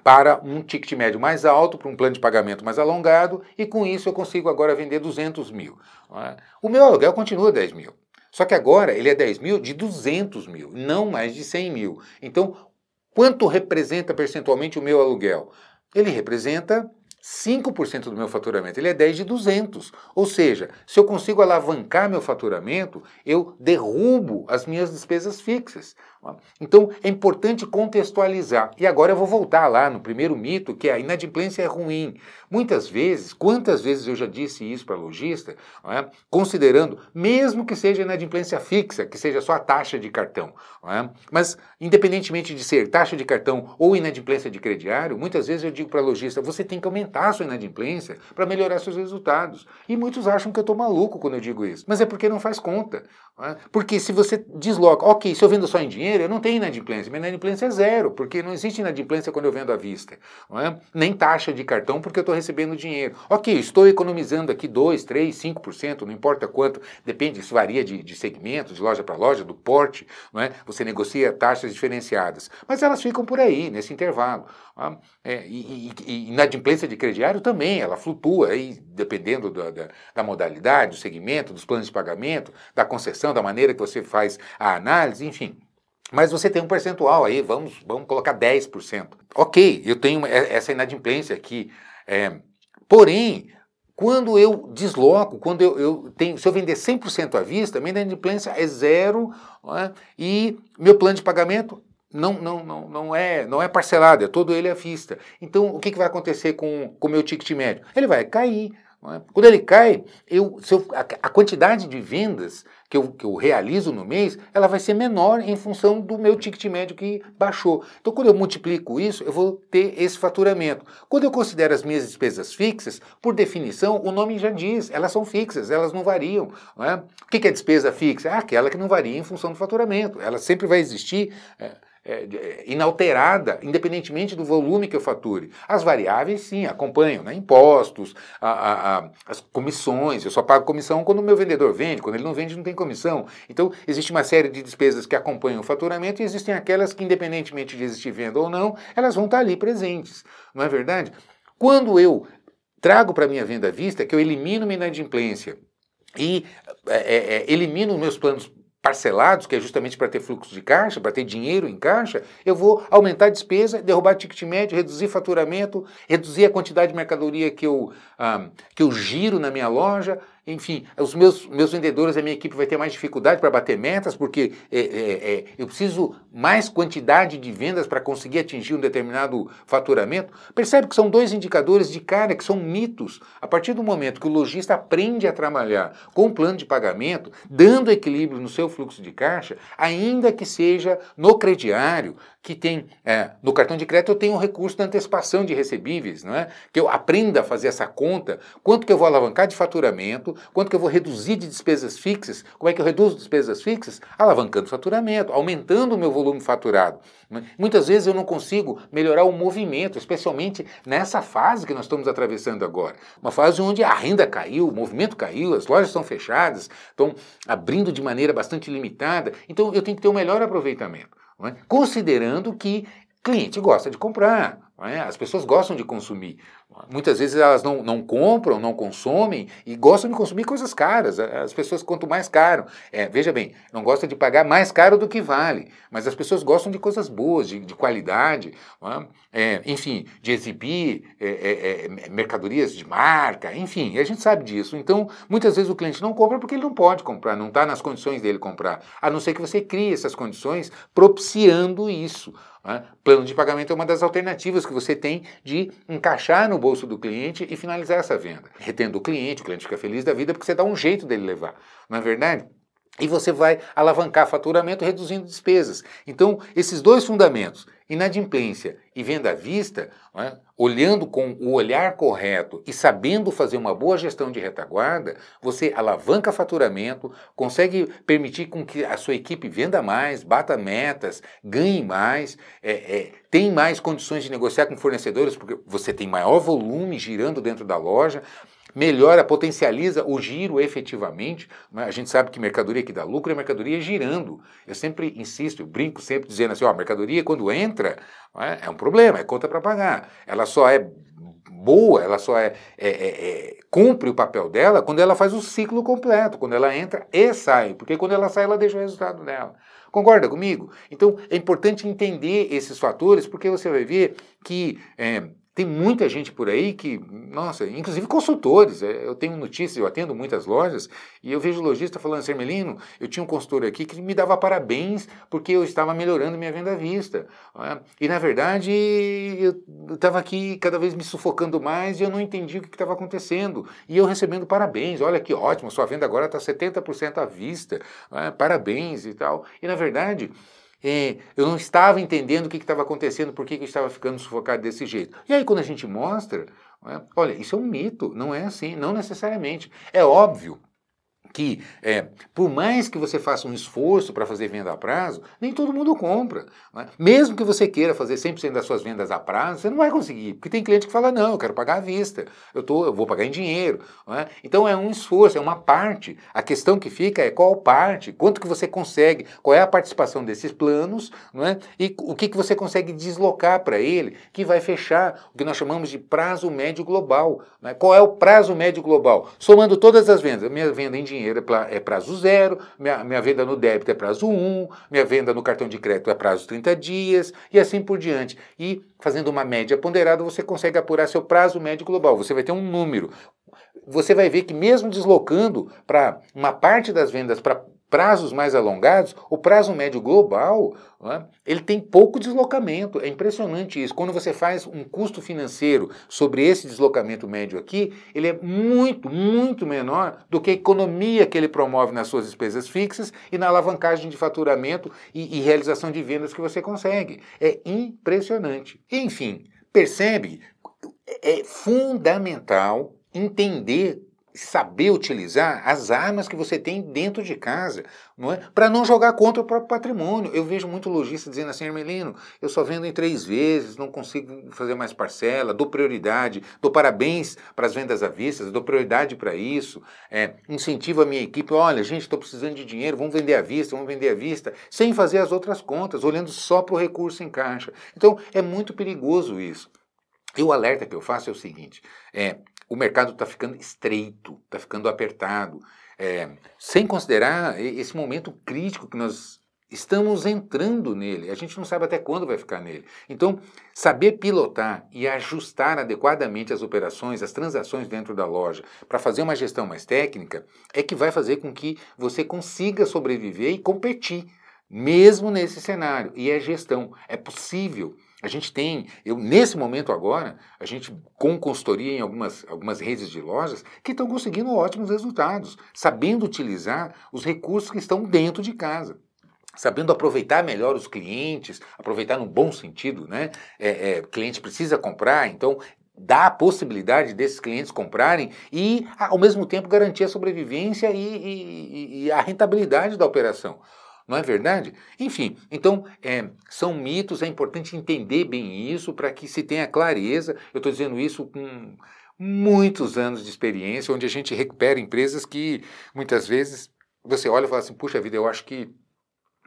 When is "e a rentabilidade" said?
502.06-502.98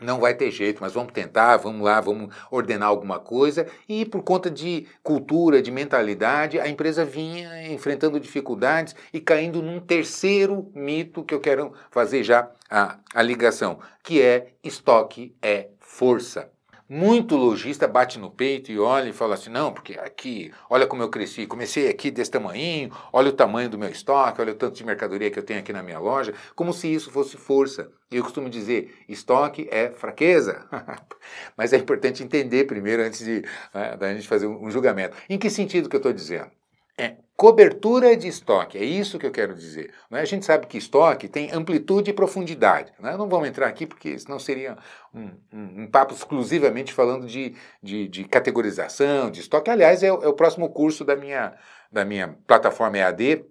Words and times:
não 0.01 0.19
vai 0.19 0.35
ter 0.35 0.51
jeito, 0.51 0.81
mas 0.81 0.93
vamos 0.93 1.13
tentar, 1.13 1.57
vamos 1.57 1.83
lá, 1.83 2.01
vamos 2.01 2.35
ordenar 2.51 2.89
alguma 2.89 3.19
coisa. 3.19 3.67
E 3.89 4.05
por 4.05 4.23
conta 4.23 4.51
de 4.51 4.87
cultura, 5.03 5.63
de 5.63 5.71
mentalidade, 5.71 6.59
a 6.59 6.69
empresa 6.69 7.05
vinha 7.05 7.71
enfrentando 7.71 8.19
dificuldades 8.19 8.95
e 9.13 9.21
caindo 9.21 9.63
num 9.63 9.81
terceiro 9.81 10.71
mito 10.75 11.25
que 11.25 11.35
eu 11.35 11.41
quero 11.41 11.73
fazer 11.91 12.23
já 12.23 12.51
a, 12.71 12.99
a 13.15 13.23
ligação, 13.23 13.79
que 14.03 14.21
é 14.21 14.55
estoque 14.63 15.35
é 15.41 15.69
força. 15.79 16.51
Muito 16.95 17.37
lojista 17.37 17.89
bate 17.89 18.19
no 18.19 18.31
peito 18.31 18.71
e 18.71 18.79
olha 18.79 19.09
e 19.09 19.15
fala 19.15 19.33
assim: 19.33 19.49
não, 19.49 19.73
porque 19.73 19.95
aqui, 19.95 20.53
olha 20.69 20.87
como 20.87 21.03
eu 21.03 21.09
cresci, 21.09 21.47
comecei 21.47 21.89
aqui 21.89 22.11
desse 22.11 22.31
tamanho, 22.31 22.93
olha 23.11 23.31
o 23.31 23.33
tamanho 23.33 23.71
do 23.71 23.79
meu 23.79 23.89
estoque, 23.89 24.43
olha 24.43 24.53
o 24.53 24.55
tanto 24.55 24.77
de 24.77 24.85
mercadoria 24.85 25.31
que 25.31 25.39
eu 25.39 25.43
tenho 25.43 25.61
aqui 25.61 25.73
na 25.73 25.83
minha 25.83 25.99
loja, 25.99 26.35
como 26.55 26.71
se 26.71 26.93
isso 26.93 27.11
fosse 27.11 27.39
força. 27.39 27.91
E 28.11 28.17
eu 28.17 28.23
costumo 28.23 28.51
dizer: 28.51 28.95
estoque 29.09 29.67
é 29.71 29.91
fraqueza. 29.91 30.69
Mas 31.57 31.73
é 31.73 31.79
importante 31.79 32.23
entender 32.23 32.67
primeiro 32.67 33.03
antes 33.03 33.25
de 33.25 33.43
né, 33.73 33.97
da 33.97 34.13
gente 34.13 34.29
fazer 34.29 34.47
um 34.47 34.71
julgamento. 34.71 35.17
Em 35.31 35.39
que 35.39 35.49
sentido 35.49 35.89
que 35.89 35.97
eu 35.97 35.99
estou 35.99 36.13
dizendo? 36.13 36.51
É 36.99 37.17
cobertura 37.43 38.17
de 38.17 38.29
estoque, 38.29 38.79
é 38.79 38.85
isso 38.85 39.19
que 39.19 39.27
eu 39.27 39.31
quero 39.33 39.53
dizer. 39.53 39.93
Né? 40.09 40.21
A 40.21 40.25
gente 40.25 40.45
sabe 40.45 40.69
que 40.69 40.79
estoque 40.79 41.27
tem 41.27 41.51
amplitude 41.51 42.11
e 42.11 42.15
profundidade. 42.15 42.93
Né? 43.01 43.17
Não 43.17 43.29
vamos 43.29 43.49
entrar 43.49 43.67
aqui 43.67 43.85
porque 43.85 44.17
senão 44.17 44.39
seria 44.39 44.77
um, 45.13 45.31
um, 45.53 45.83
um 45.83 45.87
papo 45.91 46.15
exclusivamente 46.15 46.93
falando 46.93 47.27
de, 47.27 47.57
de, 47.83 48.07
de, 48.07 48.25
categorização, 48.25 49.29
de 49.29 49.41
estoque. 49.41 49.71
Aliás, 49.71 50.05
é, 50.05 50.07
é 50.07 50.13
o 50.13 50.35
próximo 50.35 50.71
curso 50.71 51.05
da 51.05 51.17
minha, 51.17 51.53
da 51.91 52.05
minha 52.05 52.39
plataforma 52.47 52.99
EAD, 52.99 53.45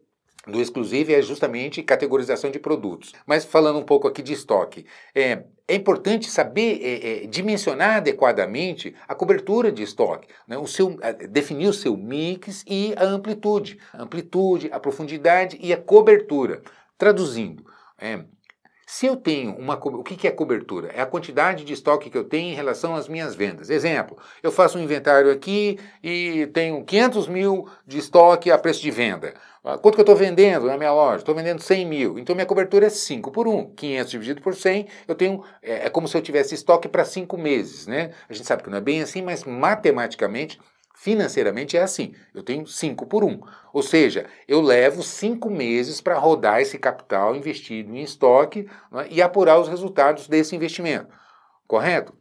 do 0.48 0.60
exclusivo 0.60 1.12
é 1.12 1.22
justamente 1.22 1.84
categorização 1.84 2.50
de 2.50 2.60
produtos. 2.60 3.14
Mas 3.26 3.46
falando 3.46 3.80
um 3.80 3.84
pouco 3.84 4.08
aqui 4.08 4.22
de 4.22 4.34
estoque, 4.34 4.86
é, 5.14 5.44
é 5.68 5.76
importante 5.76 6.30
saber 6.30 6.80
é, 6.82 7.24
é, 7.24 7.28
dimensionar 7.28 7.98
adequadamente 7.98 8.96
a 9.08 9.16
cobertura 9.16 9.72
de 9.72 9.84
estoque, 9.84 10.28
né? 10.48 10.58
o 10.58 10.68
seu, 10.68 10.98
definir 11.30 11.68
o 11.68 11.74
seu 11.74 11.96
mix 11.96 12.64
e 12.68 12.94
a 12.98 13.04
amplitude, 13.04 13.78
a 13.94 14.04
amplitude, 14.04 14.70
a 14.72 14.80
profundidade 14.80 15.58
e 15.62 15.72
a 15.72 15.78
cobertura. 15.78 16.62
Traduzindo, 16.98 17.66
é, 17.98 18.24
se 18.92 19.06
eu 19.06 19.16
tenho 19.16 19.56
uma. 19.56 19.76
O 19.76 20.04
que 20.04 20.28
é 20.28 20.32
cobertura? 20.32 20.90
É 20.94 21.00
a 21.00 21.06
quantidade 21.06 21.64
de 21.64 21.72
estoque 21.72 22.10
que 22.10 22.18
eu 22.18 22.26
tenho 22.26 22.52
em 22.52 22.54
relação 22.54 22.94
às 22.94 23.08
minhas 23.08 23.34
vendas. 23.34 23.70
Exemplo, 23.70 24.18
eu 24.44 24.52
faço 24.52 24.78
um 24.78 24.82
inventário 24.82 25.32
aqui 25.32 25.80
e 26.04 26.46
tenho 26.48 26.84
500 26.84 27.30
mil 27.30 27.70
de 27.88 28.00
estoque 28.00 28.52
a 28.52 28.58
preço 28.58 28.82
de 28.82 28.92
venda. 28.92 29.34
Ah, 29.64 29.78
quanto 29.78 29.96
que 29.96 30.02
eu 30.02 30.04
estou 30.04 30.16
vendendo 30.16 30.66
na 30.66 30.78
minha 30.78 30.92
loja? 30.92 31.20
Estou 31.20 31.34
vendendo 31.34 31.62
100 31.62 31.86
mil. 31.86 32.20
Então 32.20 32.36
minha 32.36 32.46
cobertura 32.46 32.88
é 32.88 32.90
5 32.90 33.32
por 33.32 33.48
1. 33.48 33.76
500 33.76 34.12
dividido 34.12 34.42
por 34.42 34.54
100, 34.54 34.86
eu 35.08 35.16
tenho. 35.16 35.42
É, 35.64 35.86
é 35.86 35.90
como 35.90 36.06
se 36.06 36.18
eu 36.18 36.22
tivesse 36.22 36.54
estoque 36.54 36.90
para 36.90 37.06
5 37.06 37.38
meses, 37.38 37.88
né? 37.88 38.12
A 38.28 38.34
gente 38.34 38.46
sabe 38.46 38.62
que 38.62 38.70
não 38.70 38.80
é 38.80 38.82
bem 38.82 39.02
assim, 39.02 39.22
mas 39.22 39.46
matematicamente 39.46 40.60
Financeiramente 41.02 41.76
é 41.76 41.82
assim, 41.82 42.14
eu 42.32 42.44
tenho 42.44 42.68
5 42.68 43.08
por 43.08 43.24
1. 43.24 43.28
Um. 43.28 43.42
Ou 43.74 43.82
seja, 43.82 44.28
eu 44.48 44.62
levo 44.62 45.02
5 45.02 45.50
meses 45.50 46.00
para 46.00 46.20
rodar 46.20 46.62
esse 46.62 46.78
capital 46.78 47.36
investido 47.36 47.96
em 47.96 48.04
estoque 48.04 48.70
né, 48.92 49.08
e 49.10 49.20
apurar 49.20 49.60
os 49.60 49.68
resultados 49.68 50.28
desse 50.28 50.56
investimento. 50.56 51.08
Correto? 51.68 52.14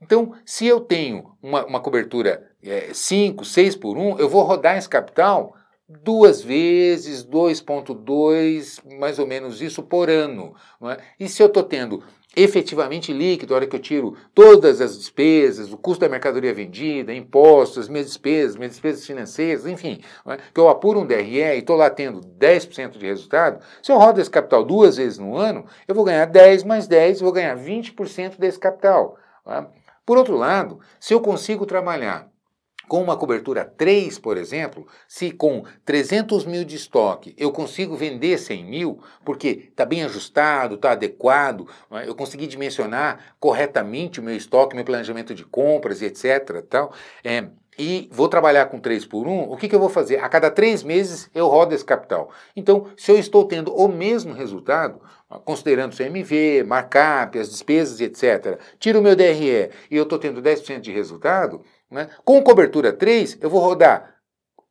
Então, 0.00 0.32
se 0.46 0.64
eu 0.64 0.78
tenho 0.78 1.32
uma, 1.42 1.66
uma 1.66 1.80
cobertura 1.80 2.48
5, 2.92 3.42
é, 3.42 3.44
6 3.44 3.74
por 3.74 3.98
1, 3.98 4.00
um, 4.00 4.18
eu 4.20 4.28
vou 4.28 4.44
rodar 4.44 4.78
esse 4.78 4.88
capital 4.88 5.56
duas 5.88 6.40
vezes, 6.40 7.24
2,2, 7.24 8.96
mais 8.96 9.18
ou 9.18 9.26
menos 9.26 9.60
isso 9.60 9.82
por 9.82 10.08
ano. 10.08 10.54
É? 10.84 10.98
E 11.18 11.28
se 11.28 11.42
eu 11.42 11.48
estou 11.48 11.64
tendo 11.64 12.04
efetivamente 12.36 13.12
líquido, 13.12 13.52
a 13.52 13.56
hora 13.56 13.66
que 13.66 13.74
eu 13.74 13.80
tiro 13.80 14.16
todas 14.34 14.80
as 14.80 14.96
despesas, 14.96 15.72
o 15.72 15.76
custo 15.76 16.00
da 16.00 16.08
mercadoria 16.08 16.54
vendida, 16.54 17.12
impostos, 17.12 17.88
minhas 17.88 18.06
despesas, 18.06 18.56
minhas 18.56 18.72
despesas 18.72 19.04
financeiras, 19.04 19.66
enfim, 19.66 20.00
é? 20.26 20.38
que 20.52 20.60
eu 20.60 20.68
apuro 20.68 21.00
um 21.00 21.06
DRE 21.06 21.40
e 21.40 21.58
estou 21.58 21.76
lá 21.76 21.90
tendo 21.90 22.20
10% 22.20 22.98
de 22.98 23.06
resultado, 23.06 23.64
se 23.82 23.90
eu 23.90 23.98
rodo 23.98 24.20
esse 24.20 24.30
capital 24.30 24.64
duas 24.64 24.96
vezes 24.96 25.18
no 25.18 25.36
ano, 25.36 25.64
eu 25.88 25.94
vou 25.94 26.04
ganhar 26.04 26.26
10 26.26 26.62
mais 26.64 26.86
10, 26.86 27.20
vou 27.20 27.32
ganhar 27.32 27.56
20% 27.56 28.38
desse 28.38 28.58
capital. 28.58 29.18
É? 29.46 29.64
Por 30.06 30.16
outro 30.16 30.36
lado, 30.36 30.78
se 31.00 31.12
eu 31.12 31.20
consigo 31.20 31.66
trabalhar 31.66 32.29
com 32.90 33.00
uma 33.00 33.16
cobertura 33.16 33.64
3, 33.64 34.18
por 34.18 34.36
exemplo, 34.36 34.84
se 35.06 35.30
com 35.30 35.62
300 35.84 36.44
mil 36.44 36.64
de 36.64 36.74
estoque 36.74 37.32
eu 37.38 37.52
consigo 37.52 37.94
vender 37.94 38.36
100 38.36 38.64
mil, 38.64 38.98
porque 39.24 39.68
está 39.70 39.84
bem 39.84 40.02
ajustado, 40.02 40.74
está 40.74 40.90
adequado, 40.90 41.68
é? 41.92 42.08
eu 42.08 42.16
consegui 42.16 42.48
dimensionar 42.48 43.36
corretamente 43.38 44.18
o 44.18 44.22
meu 44.24 44.34
estoque, 44.34 44.74
meu 44.74 44.84
planejamento 44.84 45.32
de 45.36 45.44
compras 45.44 46.02
etc. 46.02 46.64
Tal, 46.68 46.92
é, 47.22 47.46
e 47.78 48.08
vou 48.10 48.28
trabalhar 48.28 48.66
com 48.66 48.80
3 48.80 49.06
por 49.06 49.28
1, 49.28 49.52
o 49.52 49.56
que, 49.56 49.68
que 49.68 49.74
eu 49.76 49.80
vou 49.80 49.88
fazer? 49.88 50.16
A 50.16 50.28
cada 50.28 50.50
3 50.50 50.82
meses 50.82 51.30
eu 51.32 51.46
rodo 51.46 51.72
esse 51.72 51.84
capital. 51.84 52.32
Então, 52.56 52.88
se 52.96 53.12
eu 53.12 53.16
estou 53.16 53.44
tendo 53.44 53.72
o 53.72 53.86
mesmo 53.86 54.34
resultado, 54.34 55.00
considerando 55.44 55.96
CMV, 55.96 56.64
markup, 56.66 57.38
as 57.38 57.50
despesas 57.50 58.00
etc., 58.00 58.58
tiro 58.80 58.98
o 58.98 59.02
meu 59.02 59.14
DRE 59.14 59.70
e 59.88 59.96
eu 59.96 60.02
estou 60.02 60.18
tendo 60.18 60.42
10% 60.42 60.80
de 60.80 60.90
resultado, 60.90 61.62
né? 61.90 62.08
Com 62.24 62.42
cobertura 62.42 62.92
3, 62.92 63.38
eu 63.40 63.50
vou 63.50 63.60
rodar 63.60 64.14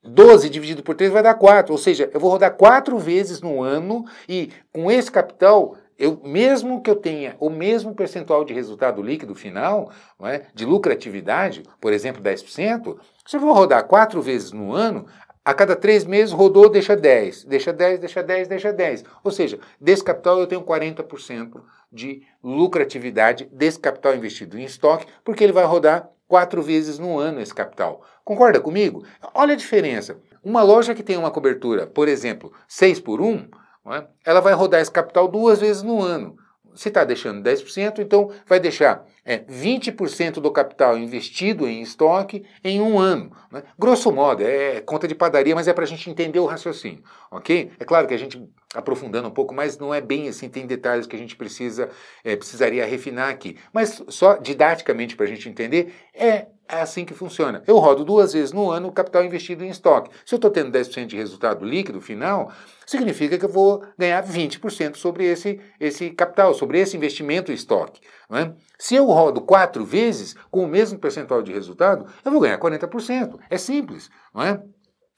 12 0.03 0.49
dividido 0.49 0.81
por 0.81 0.95
3 0.95 1.11
vai 1.11 1.21
dar 1.21 1.33
4, 1.33 1.71
ou 1.71 1.77
seja, 1.77 2.09
eu 2.13 2.19
vou 2.19 2.31
rodar 2.31 2.55
4 2.55 2.97
vezes 2.97 3.41
no 3.41 3.61
ano 3.61 4.05
e 4.27 4.49
com 4.71 4.89
esse 4.89 5.11
capital 5.11 5.75
eu, 5.97 6.21
mesmo 6.23 6.81
que 6.81 6.89
eu 6.89 6.95
tenha 6.95 7.35
o 7.41 7.49
mesmo 7.49 7.93
percentual 7.93 8.45
de 8.45 8.53
resultado 8.53 9.03
líquido 9.03 9.35
final, 9.35 9.91
é, 10.21 10.45
de 10.55 10.65
lucratividade, 10.65 11.61
por 11.81 11.91
exemplo, 11.91 12.23
10%, 12.23 12.97
se 13.27 13.35
eu 13.35 13.41
vou 13.41 13.51
rodar 13.51 13.85
quatro 13.85 14.21
vezes 14.21 14.53
no 14.53 14.71
ano, 14.71 15.05
a 15.43 15.53
cada 15.53 15.75
três 15.75 16.05
meses 16.05 16.31
rodou, 16.31 16.69
deixa 16.69 16.95
10, 16.95 17.43
deixa 17.43 17.73
10, 17.73 17.99
deixa 17.99 18.23
10, 18.23 18.47
deixa 18.47 18.71
10. 18.71 19.03
Ou 19.21 19.31
seja, 19.31 19.59
desse 19.79 20.03
capital 20.03 20.39
eu 20.39 20.47
tenho 20.47 20.61
40% 20.61 21.61
de 21.91 22.21
lucratividade 22.41 23.49
desse 23.51 23.79
capital 23.79 24.15
investido 24.15 24.57
em 24.57 24.63
estoque, 24.63 25.05
porque 25.23 25.43
ele 25.43 25.51
vai 25.51 25.65
rodar 25.65 26.09
quatro 26.29 26.61
vezes 26.61 26.99
no 26.99 27.17
ano 27.17 27.41
esse 27.41 27.53
capital. 27.53 28.05
Concorda 28.23 28.61
comigo? 28.61 29.03
Olha 29.33 29.53
a 29.53 29.57
diferença. 29.57 30.21
Uma 30.43 30.61
loja 30.61 30.93
que 30.93 31.03
tem 31.03 31.17
uma 31.17 31.31
cobertura, 31.31 31.87
por 31.87 32.07
exemplo, 32.07 32.53
6 32.67 32.99
por 32.99 33.19
1, 33.19 33.49
é? 33.91 34.05
ela 34.23 34.39
vai 34.39 34.53
rodar 34.53 34.79
esse 34.79 34.91
capital 34.91 35.27
duas 35.27 35.59
vezes 35.59 35.81
no 35.81 35.99
ano. 36.01 36.37
Se 36.79 36.87
está 36.87 37.03
deixando 37.03 37.43
10%, 37.43 37.99
então 37.99 38.31
vai 38.47 38.57
deixar 38.57 39.05
é, 39.25 39.39
20% 39.39 40.35
do 40.35 40.49
capital 40.49 40.97
investido 40.97 41.67
em 41.67 41.81
estoque 41.81 42.45
em 42.63 42.79
um 42.79 42.97
ano. 42.97 43.35
Né? 43.51 43.63
Grosso 43.77 44.09
modo, 44.13 44.43
é 44.43 44.79
conta 44.79 45.05
de 45.05 45.13
padaria, 45.13 45.53
mas 45.53 45.67
é 45.67 45.73
para 45.73 45.83
a 45.83 45.87
gente 45.87 46.09
entender 46.09 46.39
o 46.39 46.45
raciocínio, 46.45 47.03
ok? 47.29 47.69
É 47.77 47.83
claro 47.83 48.07
que 48.07 48.13
a 48.13 48.17
gente, 48.17 48.41
aprofundando 48.73 49.27
um 49.27 49.31
pouco, 49.31 49.53
mas 49.53 49.77
não 49.77 49.93
é 49.93 49.99
bem 49.99 50.29
assim, 50.29 50.47
tem 50.47 50.65
detalhes 50.65 51.05
que 51.05 51.17
a 51.17 51.19
gente 51.19 51.35
precisa, 51.35 51.89
é, 52.23 52.37
precisaria 52.37 52.85
refinar 52.85 53.29
aqui. 53.29 53.57
Mas 53.73 54.01
só 54.07 54.37
didaticamente 54.37 55.17
para 55.17 55.25
a 55.25 55.29
gente 55.29 55.49
entender, 55.49 55.93
é 56.13 56.47
é 56.69 56.81
assim 56.81 57.03
que 57.03 57.13
funciona. 57.13 57.63
Eu 57.65 57.77
rodo 57.79 58.05
duas 58.05 58.33
vezes 58.33 58.51
no 58.51 58.69
ano 58.69 58.89
o 58.89 58.91
capital 58.91 59.25
investido 59.25 59.65
em 59.65 59.69
estoque. 59.69 60.11
Se 60.23 60.35
eu 60.35 60.37
estou 60.37 60.51
tendo 60.51 60.71
10% 60.71 61.07
de 61.07 61.17
resultado 61.17 61.65
líquido 61.65 61.99
final, 61.99 62.51
significa 62.85 63.37
que 63.37 63.45
eu 63.45 63.49
vou 63.49 63.83
ganhar 63.97 64.23
20% 64.23 64.95
sobre 64.95 65.25
esse, 65.25 65.59
esse 65.79 66.11
capital, 66.11 66.53
sobre 66.53 66.79
esse 66.79 66.95
investimento 66.95 67.51
em 67.51 67.55
estoque. 67.55 68.01
É? 68.31 68.51
Se 68.77 68.93
eu 68.95 69.05
rodo 69.05 69.41
quatro 69.41 69.83
vezes 69.83 70.35
com 70.51 70.63
o 70.63 70.67
mesmo 70.67 70.99
percentual 70.99 71.41
de 71.41 71.51
resultado, 71.51 72.05
eu 72.23 72.31
vou 72.31 72.39
ganhar 72.39 72.59
40%. 72.59 73.39
É 73.49 73.57
simples. 73.57 74.09
Não 74.33 74.43
é? 74.43 74.61